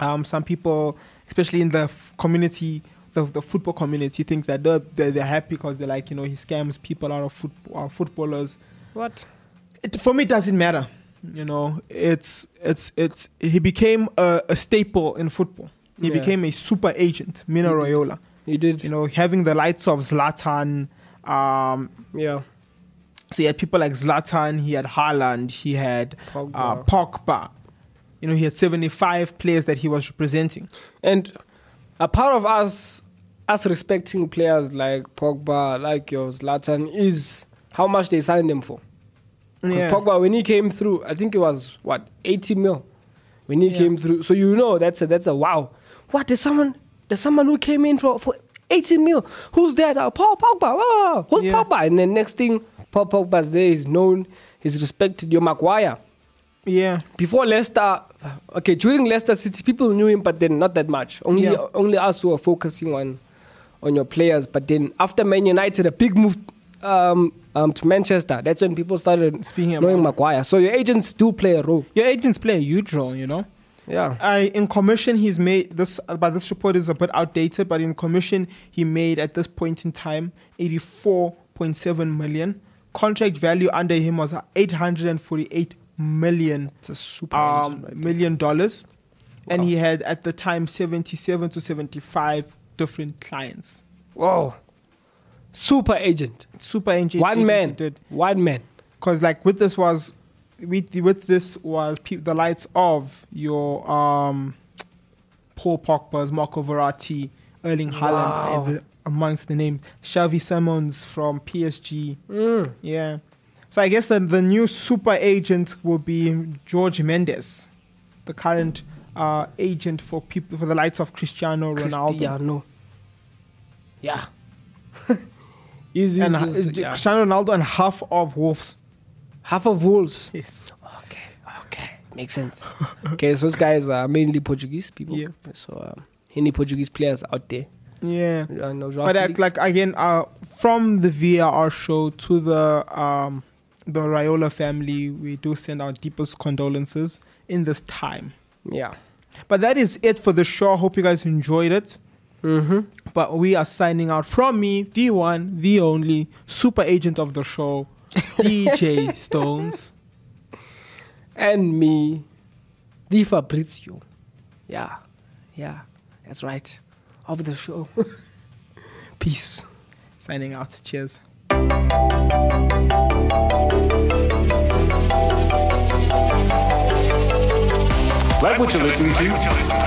Um, 0.00 0.24
some 0.24 0.42
people, 0.42 0.96
especially 1.28 1.60
in 1.60 1.68
the 1.68 1.82
f- 1.84 2.12
community, 2.18 2.82
the, 3.12 3.24
the 3.24 3.40
football 3.42 3.72
community, 3.74 4.24
think 4.24 4.46
that 4.46 4.64
they're, 4.64 4.80
they're, 4.80 5.10
they're 5.12 5.24
happy 5.24 5.54
because 5.56 5.76
they're 5.76 5.86
like, 5.86 6.10
you 6.10 6.16
know, 6.16 6.24
he 6.24 6.34
scams 6.34 6.80
people 6.82 7.12
out 7.12 7.22
of 7.22 7.32
football, 7.32 7.84
uh, 7.84 7.88
footballers. 7.88 8.58
What? 8.92 9.24
It, 9.84 10.00
for 10.00 10.12
me, 10.12 10.24
it 10.24 10.28
doesn't 10.28 10.56
matter. 10.58 10.88
You 11.32 11.44
know, 11.44 11.80
it's 11.88 12.46
it's 12.62 12.92
it's 12.96 13.30
he 13.40 13.58
became 13.58 14.08
a, 14.18 14.42
a 14.48 14.56
staple 14.56 15.14
in 15.14 15.30
football. 15.30 15.70
He 16.00 16.08
Yeah. 16.08 16.14
became 16.18 16.44
a 16.44 16.50
super 16.50 16.92
agent, 16.96 17.44
Mino 17.46 17.70
did. 17.82 17.84
Raiola. 17.94 18.18
He 18.46 18.56
did. 18.58 18.84
You 18.84 18.90
know, 18.90 19.06
having 19.06 19.44
the 19.44 19.54
lights 19.54 19.86
of 19.88 20.00
Zlatan. 20.00 20.88
Um, 21.24 21.90
yeah. 22.14 22.42
so 23.30 23.36
he 23.38 23.44
had 23.44 23.56
people 23.56 23.80
like 23.80 23.92
Zlatan, 23.92 24.60
he 24.60 24.74
had 24.74 24.84
Haaland, 24.84 25.50
he 25.50 25.74
had 25.74 26.16
Pogba. 26.32 26.50
Uh, 26.54 26.82
Pogba. 26.82 27.50
You 28.20 28.28
know, 28.28 28.34
he 28.34 28.44
had 28.44 28.52
75 28.52 29.38
players 29.38 29.64
that 29.64 29.78
he 29.78 29.88
was 29.88 30.10
representing. 30.10 30.68
And 31.02 31.32
a 31.98 32.06
part 32.08 32.34
of 32.34 32.44
us, 32.44 33.00
us 33.48 33.64
respecting 33.66 34.28
players 34.28 34.72
like 34.74 35.04
Pogba, 35.16 35.80
like 35.80 36.12
your 36.12 36.28
Zlatan, 36.30 36.94
is 36.94 37.46
how 37.72 37.86
much 37.86 38.10
they 38.10 38.20
signed 38.20 38.50
them 38.50 38.60
for. 38.60 38.80
Because 39.62 39.80
Yeah. 39.80 39.90
Pogba, 39.90 40.20
when 40.20 40.34
he 40.34 40.42
came 40.42 40.70
through, 40.70 41.04
I 41.04 41.14
think 41.14 41.34
it 41.34 41.38
was 41.38 41.78
what 41.82 42.06
80 42.26 42.54
mil 42.54 42.84
when 43.46 43.62
he 43.62 43.68
Yeah. 43.68 43.78
came 43.78 43.96
through. 43.96 44.22
So 44.24 44.34
you 44.34 44.54
know 44.54 44.78
that's 44.78 45.00
a 45.00 45.06
that's 45.06 45.26
a 45.26 45.34
wow. 45.34 45.70
What 46.10 46.26
there's 46.26 46.40
someone 46.40 46.76
there's 47.08 47.20
someone 47.20 47.46
who 47.46 47.56
came 47.58 47.84
in 47.86 47.98
for 47.98 48.18
for 48.18 48.33
80 48.70 48.98
mil. 48.98 49.26
Who's 49.52 49.74
that? 49.76 49.96
Uh, 49.96 50.10
Paul 50.10 50.36
Pogba. 50.36 50.74
Oh, 50.78 51.26
who's 51.30 51.44
Yeah. 51.44 51.52
Pogba? 51.64 51.86
And 51.86 51.98
then 51.98 52.14
next 52.14 52.36
thing, 52.36 52.60
Paul 52.90 53.06
Pogba's 53.06 53.50
there. 53.50 53.68
He's 53.68 53.86
known. 53.86 54.26
He's 54.60 54.80
respected. 54.80 55.32
Your 55.32 55.42
Maguire. 55.42 55.98
Yeah. 56.64 57.00
Before 57.18 57.44
Leicester, 57.44 58.00
okay, 58.56 58.74
during 58.74 59.04
Leicester 59.04 59.34
City, 59.34 59.62
people 59.62 59.90
knew 59.90 60.06
him, 60.06 60.22
but 60.22 60.40
then 60.40 60.58
not 60.58 60.74
that 60.74 60.88
much. 60.88 61.20
Only 61.24 61.42
Yeah. 61.42 61.66
only 61.74 61.98
us 61.98 62.22
who 62.22 62.32
are 62.32 62.38
focusing 62.38 62.94
on 62.94 63.18
on 63.82 63.94
your 63.94 64.06
players. 64.06 64.46
But 64.46 64.66
then 64.66 64.92
after 64.98 65.24
Man 65.24 65.44
United, 65.44 65.84
a 65.84 65.92
big 65.92 66.16
move 66.16 66.38
um, 66.82 67.32
um, 67.54 67.72
to 67.72 67.86
Manchester. 67.86 68.40
That's 68.44 68.60
when 68.60 68.74
people 68.74 68.98
started 68.98 69.44
Speaking 69.46 69.72
knowing 69.80 70.00
about- 70.00 70.16
Maguire. 70.16 70.44
So 70.44 70.58
your 70.58 70.72
agents 70.72 71.14
do 71.14 71.32
play 71.32 71.52
a 71.56 71.62
role. 71.62 71.84
Your 71.94 72.04
agents 72.06 72.36
play 72.36 72.56
a 72.56 72.60
huge 72.60 72.92
role, 72.92 73.14
you 73.16 73.26
know. 73.26 73.44
Yeah. 73.86 74.16
I 74.20 74.50
in 74.54 74.66
commission 74.68 75.16
he's 75.16 75.38
made 75.38 75.76
this 75.76 76.00
but 76.06 76.30
this 76.30 76.48
report 76.50 76.76
is 76.76 76.88
a 76.88 76.94
bit 76.94 77.10
outdated, 77.14 77.68
but 77.68 77.80
in 77.80 77.94
commission 77.94 78.48
he 78.70 78.84
made 78.84 79.18
at 79.18 79.34
this 79.34 79.46
point 79.46 79.84
in 79.84 79.92
time 79.92 80.32
84.7 80.58 82.16
million. 82.16 82.60
Contract 82.92 83.36
value 83.38 83.68
under 83.72 83.94
him 83.96 84.16
was 84.16 84.32
848 84.56 85.74
million 85.98 86.70
It's 86.78 86.88
a 86.90 86.94
super 86.94 87.36
um, 87.36 87.84
million 87.92 88.36
dollars. 88.36 88.84
And 89.48 89.62
he 89.64 89.76
had 89.76 90.00
at 90.02 90.24
the 90.24 90.32
time 90.32 90.66
77 90.66 91.50
to 91.50 91.60
75 91.60 92.56
different 92.78 93.20
clients. 93.20 93.82
Whoa. 94.14 94.54
Super 95.52 95.96
agent. 95.96 96.46
Super 96.58 96.92
agent 96.92 97.20
One 97.20 97.38
agents 97.40 97.46
man. 97.46 97.74
did. 97.74 98.00
One 98.08 98.42
man. 98.42 98.62
because 98.94 99.20
like 99.22 99.44
with 99.44 99.58
this 99.58 99.76
was 99.76 100.14
with 100.60 100.94
with 100.94 101.26
this 101.26 101.56
was 101.62 101.98
pe- 101.98 102.16
the 102.16 102.34
lights 102.34 102.66
of 102.74 103.26
your 103.32 103.88
um 103.90 104.54
Paul 105.56 105.78
Pogba's, 105.78 106.32
Marco 106.32 106.62
Verratti, 106.62 107.30
Erling 107.64 107.92
Haaland, 107.92 108.66
and 108.66 108.76
the- 108.76 108.82
amongst 109.06 109.48
the 109.48 109.54
name 109.54 109.80
Xavi 110.02 110.40
Simons 110.40 111.04
from 111.04 111.40
PSG. 111.40 112.16
Mm. 112.28 112.72
Yeah, 112.82 113.18
so 113.70 113.82
I 113.82 113.88
guess 113.88 114.06
the 114.06 114.18
the 114.20 114.40
new 114.42 114.66
super 114.66 115.12
agent 115.12 115.76
will 115.84 115.98
be 115.98 116.46
George 116.66 117.00
Mendes, 117.02 117.68
the 118.24 118.34
current 118.34 118.82
uh, 119.16 119.46
agent 119.58 120.00
for 120.00 120.20
people 120.22 120.58
for 120.58 120.66
the 120.66 120.74
lights 120.74 121.00
of 121.00 121.12
Cristiano 121.12 121.74
Ronaldo. 121.74 122.08
Cristiano. 122.08 122.64
Yeah. 124.00 124.24
Easy. 125.94 126.20
And 126.20 126.34
easy, 126.56 126.68
uh, 126.68 126.72
yeah. 126.74 126.88
Cristiano 126.90 127.24
Ronaldo 127.24 127.54
and 127.54 127.62
half 127.62 128.02
of 128.10 128.36
Wolves. 128.36 128.78
Half 129.44 129.66
of 129.66 129.84
Wolves. 129.84 130.30
Yes. 130.32 130.66
Okay, 131.04 131.22
okay, 131.66 131.90
makes 132.14 132.34
sense. 132.34 132.64
okay, 133.12 133.34
so 133.34 133.46
those 133.46 133.56
guys 133.56 133.88
are 133.88 134.08
mainly 134.08 134.40
Portuguese 134.40 134.90
people. 134.90 135.16
Yeah. 135.16 135.28
So 135.54 135.92
um, 135.96 136.04
any 136.34 136.50
Portuguese 136.52 136.88
players 136.88 137.22
out 137.32 137.48
there? 137.48 137.66
Yeah. 138.02 138.46
I 138.62 138.72
know 138.72 138.90
But 138.90 139.16
uh, 139.16 139.28
like 139.38 139.56
again, 139.58 139.94
uh, 139.96 140.24
from 140.56 141.00
the 141.00 141.10
VAR 141.10 141.70
show 141.70 142.10
to 142.10 142.40
the 142.40 143.00
um, 143.00 143.42
the 143.86 144.00
Raiola 144.00 144.50
family, 144.50 145.10
we 145.10 145.36
do 145.36 145.54
send 145.54 145.80
our 145.82 145.92
deepest 145.92 146.38
condolences 146.38 147.20
in 147.48 147.64
this 147.64 147.82
time. 147.82 148.32
yeah. 148.70 148.94
But 149.48 149.60
that 149.62 149.76
is 149.76 149.98
it 150.02 150.20
for 150.20 150.32
the 150.32 150.44
show. 150.44 150.74
I 150.74 150.76
hope 150.76 150.96
you 150.96 151.02
guys 151.02 151.24
enjoyed 151.26 151.72
it. 151.72 151.98
Mm-hmm. 152.44 152.80
But 153.14 153.36
we 153.36 153.56
are 153.56 153.64
signing 153.64 154.08
out 154.10 154.26
from 154.26 154.60
me, 154.60 154.84
the 154.84 155.10
one, 155.10 155.60
the 155.60 155.80
only 155.80 156.28
super 156.46 156.82
agent 156.82 157.18
of 157.18 157.34
the 157.34 157.42
show, 157.42 157.86
DJ 158.38 159.16
Stones. 159.16 159.92
And 161.36 161.78
me, 161.78 162.24
Di 163.10 163.24
Fabrizio. 163.24 164.00
Yeah, 164.68 164.96
yeah, 165.54 165.80
that's 166.26 166.42
right. 166.42 166.78
Of 167.26 167.44
the 167.44 167.54
show. 167.54 167.88
Peace. 169.18 169.64
Signing 170.18 170.52
out. 170.52 170.80
Cheers. 170.84 171.20
Like 178.44 178.58
what 178.58 178.74
you're 178.74 178.82
listening 178.82 179.14
to? 179.14 179.30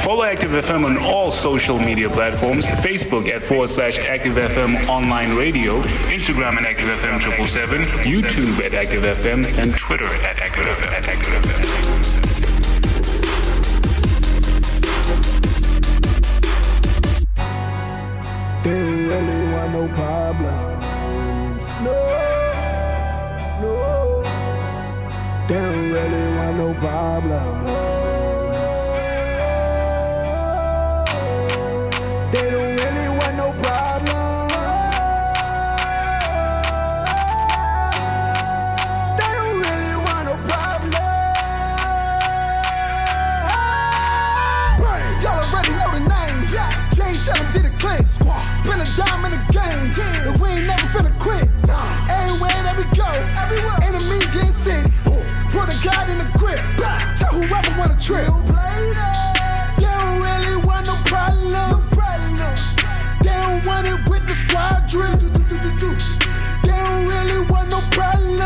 Follow 0.02 0.24
Active 0.24 0.50
FM 0.50 0.84
on 0.84 0.98
all 0.98 1.30
social 1.30 1.78
media 1.78 2.10
platforms 2.10 2.66
Facebook 2.66 3.30
at 3.30 3.44
forward 3.44 3.70
slash 3.70 4.00
Active 4.00 4.34
FM 4.34 4.90
Online 4.90 5.36
Radio, 5.36 5.80
Instagram 6.10 6.58
at 6.58 6.66
Active 6.66 6.88
FM 6.88 7.22
777, 7.22 7.84
YouTube 8.02 8.60
at 8.66 8.74
Active 8.74 9.04
FM, 9.04 9.46
and 9.62 9.78
Twitter 9.78 10.08
at 10.08 10.40
Active 10.40 10.66
FM. 10.66 10.92
At 10.92 11.08
Active 11.08 11.34
FM. 11.36 12.24
They 18.64 18.82
really 18.82 19.52
want 19.54 19.72
no 19.72 19.88
problems. 19.90 21.68
No, 21.86 21.94
no. 23.62 24.24
They 25.48 25.92
really 25.92 26.38
want 26.38 26.58
no 26.58 26.74
problems. 26.74 27.97
Put 55.58 55.70
a 55.74 55.78
guy 55.84 56.04
in 56.12 56.18
the 56.20 56.30
grip. 56.38 56.62
Tell 57.18 57.34
whoever 57.34 57.72
wanna 57.80 57.98
trip. 58.00 58.30
They 59.78 59.86
don't 59.86 60.20
really 60.22 60.58
want 60.68 60.86
no 60.86 60.96
problems. 61.06 61.90
They 63.24 63.34
don't 63.34 63.66
want 63.66 63.88
it 63.88 64.00
with 64.08 64.24
the 64.28 64.36
squadron. 64.44 65.18
They 66.62 66.70
don't 66.70 67.06
really 67.08 67.40
want 67.50 67.70
no 67.70 67.82
problems. 67.90 68.40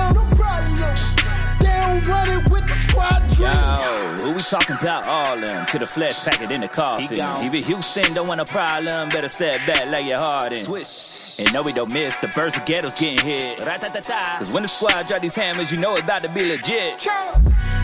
They 1.59 1.73
don't 1.83 2.07
want 2.07 2.29
it 2.31 2.43
with 2.49 2.65
the 2.65 2.77
squadron. 2.87 3.57
Yo, 3.81 4.25
who 4.25 4.31
we 4.31 4.39
talking 4.39 4.77
about? 4.79 5.05
All 5.07 5.37
them. 5.37 5.65
Could 5.65 5.81
have 5.81 5.89
flash 5.89 6.19
pack 6.23 6.41
it 6.41 6.49
in 6.49 6.61
the 6.61 6.69
coffin. 6.69 7.19
Even 7.43 7.61
Houston 7.61 8.13
don't 8.13 8.27
want 8.29 8.39
a 8.39 8.45
problem. 8.45 9.09
Better 9.09 9.27
step 9.27 9.59
back, 9.67 9.85
lay 9.91 10.07
your 10.07 10.19
heart 10.19 10.53
in. 10.53 10.63
Swish. 10.63 11.20
And 11.39 11.51
no, 11.53 11.63
we 11.63 11.73
don't 11.73 11.93
miss. 11.93 12.17
The 12.17 12.27
birds 12.29 12.57
of 12.57 12.65
ghettos 12.65 12.99
getting 12.99 13.25
hit. 13.25 13.59
Cause 13.59 14.51
when 14.51 14.63
the 14.63 14.69
squad 14.69 15.07
drop 15.07 15.21
these 15.21 15.35
hammers, 15.35 15.71
you 15.71 15.79
know 15.79 15.93
it's 15.93 16.03
about 16.03 16.19
to 16.21 16.29
be 16.29 16.45
legit. 16.45 17.07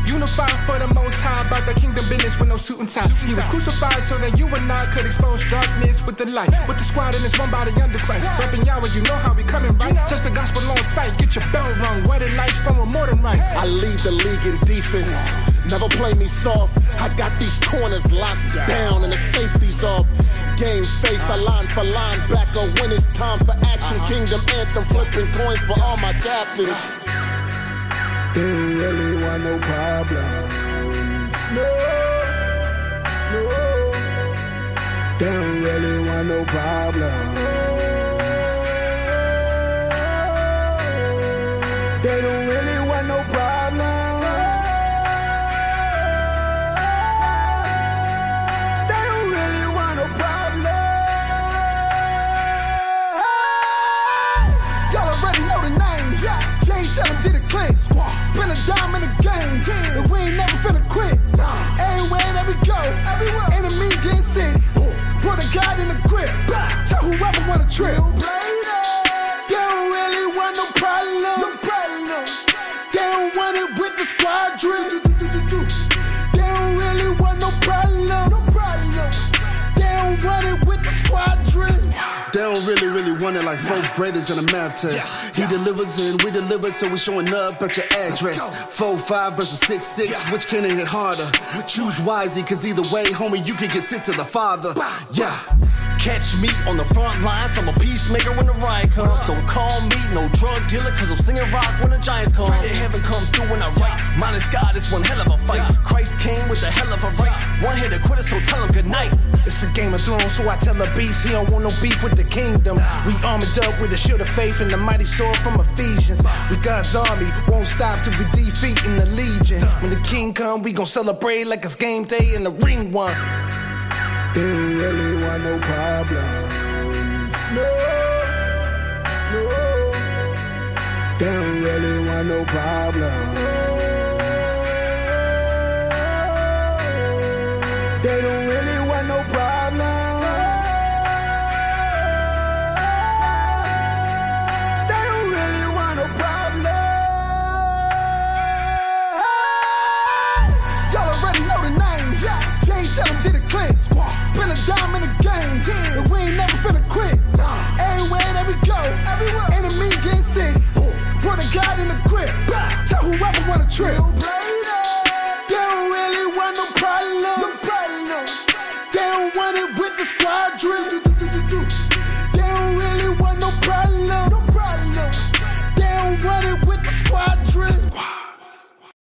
Unified 0.08 0.56
for 0.64 0.80
the 0.80 0.88
most 0.96 1.20
high 1.20 1.36
about 1.46 1.68
the 1.68 1.76
kingdom 1.76 2.08
business 2.08 2.40
with 2.40 2.48
no 2.48 2.56
suit 2.56 2.80
and 2.80 2.88
tie. 2.88 3.08
He 3.28 3.36
was 3.36 3.44
crucified 3.52 4.00
so 4.00 4.16
that 4.24 4.40
you 4.40 4.48
and 4.48 4.72
I 4.72 4.86
could 4.96 5.06
expose 5.06 5.44
darkness 5.52 6.00
with 6.06 6.18
the 6.18 6.26
light. 6.26 6.50
With 6.68 6.78
the 6.78 6.84
squad 6.84 7.16
and 7.16 7.26
it's 7.26 7.38
one 7.38 7.52
body 7.52 7.76
under 7.82 8.00
Christ. 8.00 8.26
Repping 8.40 8.66
Yahweh, 8.66 8.96
you 8.96 9.02
know 9.04 9.20
how 9.20 9.34
we 9.34 9.44
coming 9.44 9.76
right. 9.78 9.94
Just 10.08 10.24
the 10.24 10.32
gospel 10.32 10.64
on 10.72 10.78
sight. 10.78 11.18
Get 11.20 11.36
your 11.36 11.44
bell 11.52 11.68
rung. 11.84 12.08
Wedding 12.08 12.36
nights 12.36 12.58
from 12.60 12.80
a 12.80 12.86
more 12.86 13.08
than 13.08 13.22
rights. 13.22 13.52
I 13.58 13.66
lead 13.68 14.00
the 14.00 14.12
league 14.12 14.46
in 14.48 14.56
defense. 14.64 15.12
Never 15.68 15.90
play 15.90 16.14
me 16.14 16.26
soft. 16.26 16.80
I 17.04 17.12
got 17.20 17.38
these 17.38 17.60
corners 17.60 18.10
locked 18.10 18.56
down 18.68 19.04
and 19.04 19.12
the 19.12 19.20
safety's 19.36 19.84
off. 19.84 20.08
Game 20.56 20.86
face, 21.04 21.22
I 21.30 21.36
line 21.36 21.68
for 21.68 21.84
linebacker 21.84 22.64
when 22.80 22.96
it's 22.96 23.08
time 23.12 23.40
for 23.44 23.52
action. 23.68 24.00
Uh-huh. 24.00 24.08
Kingdom 24.08 24.42
anthem, 24.56 24.86
flipping 24.86 25.28
coins 25.36 25.64
for 25.68 25.76
all 25.84 25.98
my 25.98 26.14
captains. 26.14 26.98
Didn't 28.38 28.78
really 28.78 29.24
want 29.24 29.44
no 29.46 29.58
problems. 29.58 31.34
No, 31.58 31.70
no. 33.34 33.42
Didn't 35.18 35.64
really 35.64 36.08
want 36.08 36.28
no 36.28 36.46
problems. 36.46 37.57
Put 65.28 65.44
a 65.44 65.54
guy 65.54 65.82
in 65.82 65.90
the 65.90 66.08
grip. 66.08 66.30
Tell 66.88 67.02
whoever 67.02 67.50
wanna 67.50 67.68
trip. 67.70 68.47
Really, 83.28 83.40
really 83.40 83.46
want 83.46 83.46
it 83.46 83.46
like 83.46 83.60
fourth 83.60 83.96
graders 83.96 84.30
in 84.32 84.40
a 84.40 84.52
math 84.54 84.82
test. 84.82 85.36
He 85.36 85.46
delivers 85.48 86.00
and 86.00 86.22
we 86.24 86.32
deliver, 86.32 86.72
so 86.72 86.90
we 86.90 86.98
showing 86.98 87.34
up 87.34 87.62
at 87.62 87.78
your 87.78 87.86
address. 87.86 88.64
Four 88.76 88.98
five 88.98 89.36
versus 89.36 89.60
six 89.60 89.86
six, 89.86 90.32
which 90.32 90.48
can 90.48 90.66
it 90.66 90.72
hit 90.72 90.88
harder? 90.88 91.30
Choose 91.66 92.02
wisely, 92.02 92.44
cause 92.44 92.66
either 92.66 92.84
way, 92.94 93.06
homie, 93.06 93.46
you 93.46 93.54
can 93.54 93.70
get 93.70 93.84
sent 93.84 94.04
to 94.06 94.12
the 94.12 94.26
father. 94.26 94.74
Yeah. 95.12 95.67
Catch 96.00 96.38
me 96.38 96.50
on 96.70 96.78
the 96.78 96.86
front 96.94 97.22
lines. 97.22 97.58
I'm 97.58 97.68
a 97.68 97.74
peacemaker 97.74 98.32
when 98.38 98.46
the 98.46 98.54
riot 98.54 98.92
comes. 98.92 99.20
Don't 99.28 99.46
call 99.48 99.82
me 99.82 99.98
no 100.14 100.30
drug 100.40 100.62
dealer, 100.70 100.92
cause 100.96 101.12
I'm 101.12 101.18
singing 101.18 101.50
rock 101.52 101.68
when 101.82 101.92
the 101.92 101.98
giants 101.98 102.34
come. 102.34 102.48
Pray 102.48 102.68
to 102.68 102.74
heaven 102.74 103.02
come 103.02 103.26
through 103.34 103.50
when 103.52 103.62
I 103.62 103.70
write. 103.76 104.00
Minus 104.20 104.48
God, 104.48 104.76
it's 104.76 104.92
one 104.92 105.04
hell 105.04 105.20
of 105.22 105.28
a 105.28 105.38
fight. 105.46 105.62
Christ 105.84 106.20
came 106.22 106.48
with 106.50 106.64
a 106.64 106.72
hell 106.72 106.94
of 106.94 107.04
a 107.04 107.10
right. 107.22 107.34
One 107.66 107.78
hit 107.78 107.92
a 107.94 108.00
quitter, 108.00 108.22
so 108.22 108.40
tell 108.40 108.64
him 108.64 108.72
good 108.72 108.86
night. 108.86 109.12
It's 109.46 109.64
a 109.64 109.68
Game 109.72 109.94
of 109.94 110.02
Thrones, 110.02 110.32
so 110.32 110.50
I 110.50 110.58
tell 110.58 110.74
the 110.74 110.92
beast 110.96 111.26
he 111.26 111.32
don't 111.32 111.50
want 111.52 111.64
no 111.64 111.72
beef 111.82 112.04
with 112.04 112.16
the 112.16 112.24
kingdom. 112.24 112.78
We 113.06 113.14
armored 113.26 113.58
up 113.60 113.80
with 113.82 113.92
a 113.92 113.98
shield 113.98 114.22
of 114.22 114.30
faith 114.30 114.62
and 114.62 114.70
the 114.70 114.78
mighty 114.78 115.06
sword 115.06 115.38
from 115.38 115.60
Ephesians. 115.60 116.22
We 116.50 116.58
God's 116.58 116.96
army, 116.96 117.28
won't 117.48 117.66
stop 117.66 117.96
till 118.04 118.14
we 118.20 118.26
defeat 118.32 118.78
in 118.86 118.98
the 118.98 119.06
legion. 119.08 119.62
When 119.82 119.92
the 119.92 120.02
king 120.02 120.34
come, 120.34 120.62
we 120.62 120.72
gon' 120.74 120.86
celebrate 120.86 121.46
like 121.46 121.66
it's 121.66 121.76
game 121.76 122.04
day 122.04 122.36
in 122.36 122.44
the 122.44 122.52
ring 122.52 122.92
one. 122.92 123.16
Want 125.28 125.44
no 125.44 125.58
problems. 125.60 127.36
No, 127.58 127.70
no. 129.34 129.42
They 131.20 131.34
don't 131.34 131.62
really 131.64 132.06
want 132.08 132.28
no 132.28 132.46
problems. 132.46 133.57
a 154.58 154.66
dime 154.66 154.96
in 154.96 155.02
the 155.02 155.14
game. 155.22 155.62
Yeah. 155.68 156.00
And 156.00 156.12
we 156.12 156.20
ain't 156.20 156.38
never 156.38 156.58
finna 156.58 156.84
quit. 156.90 157.18
Nah. 157.38 157.58
Everywhere 157.80 158.28
that 158.34 158.46
we 158.48 158.56
go, 158.66 158.80
everywhere. 159.14 159.48
Enemies 159.54 160.00
get 160.04 160.24
sick. 160.24 160.56
Put 161.22 161.40
a 161.40 161.46
God 161.54 161.80
in 161.80 161.88
the 161.88 162.00
crib. 162.08 162.30
Bah. 162.48 162.86
Tell 162.88 163.04
whoever 163.04 163.50
wanna 163.50 163.68
trip. 163.70 164.17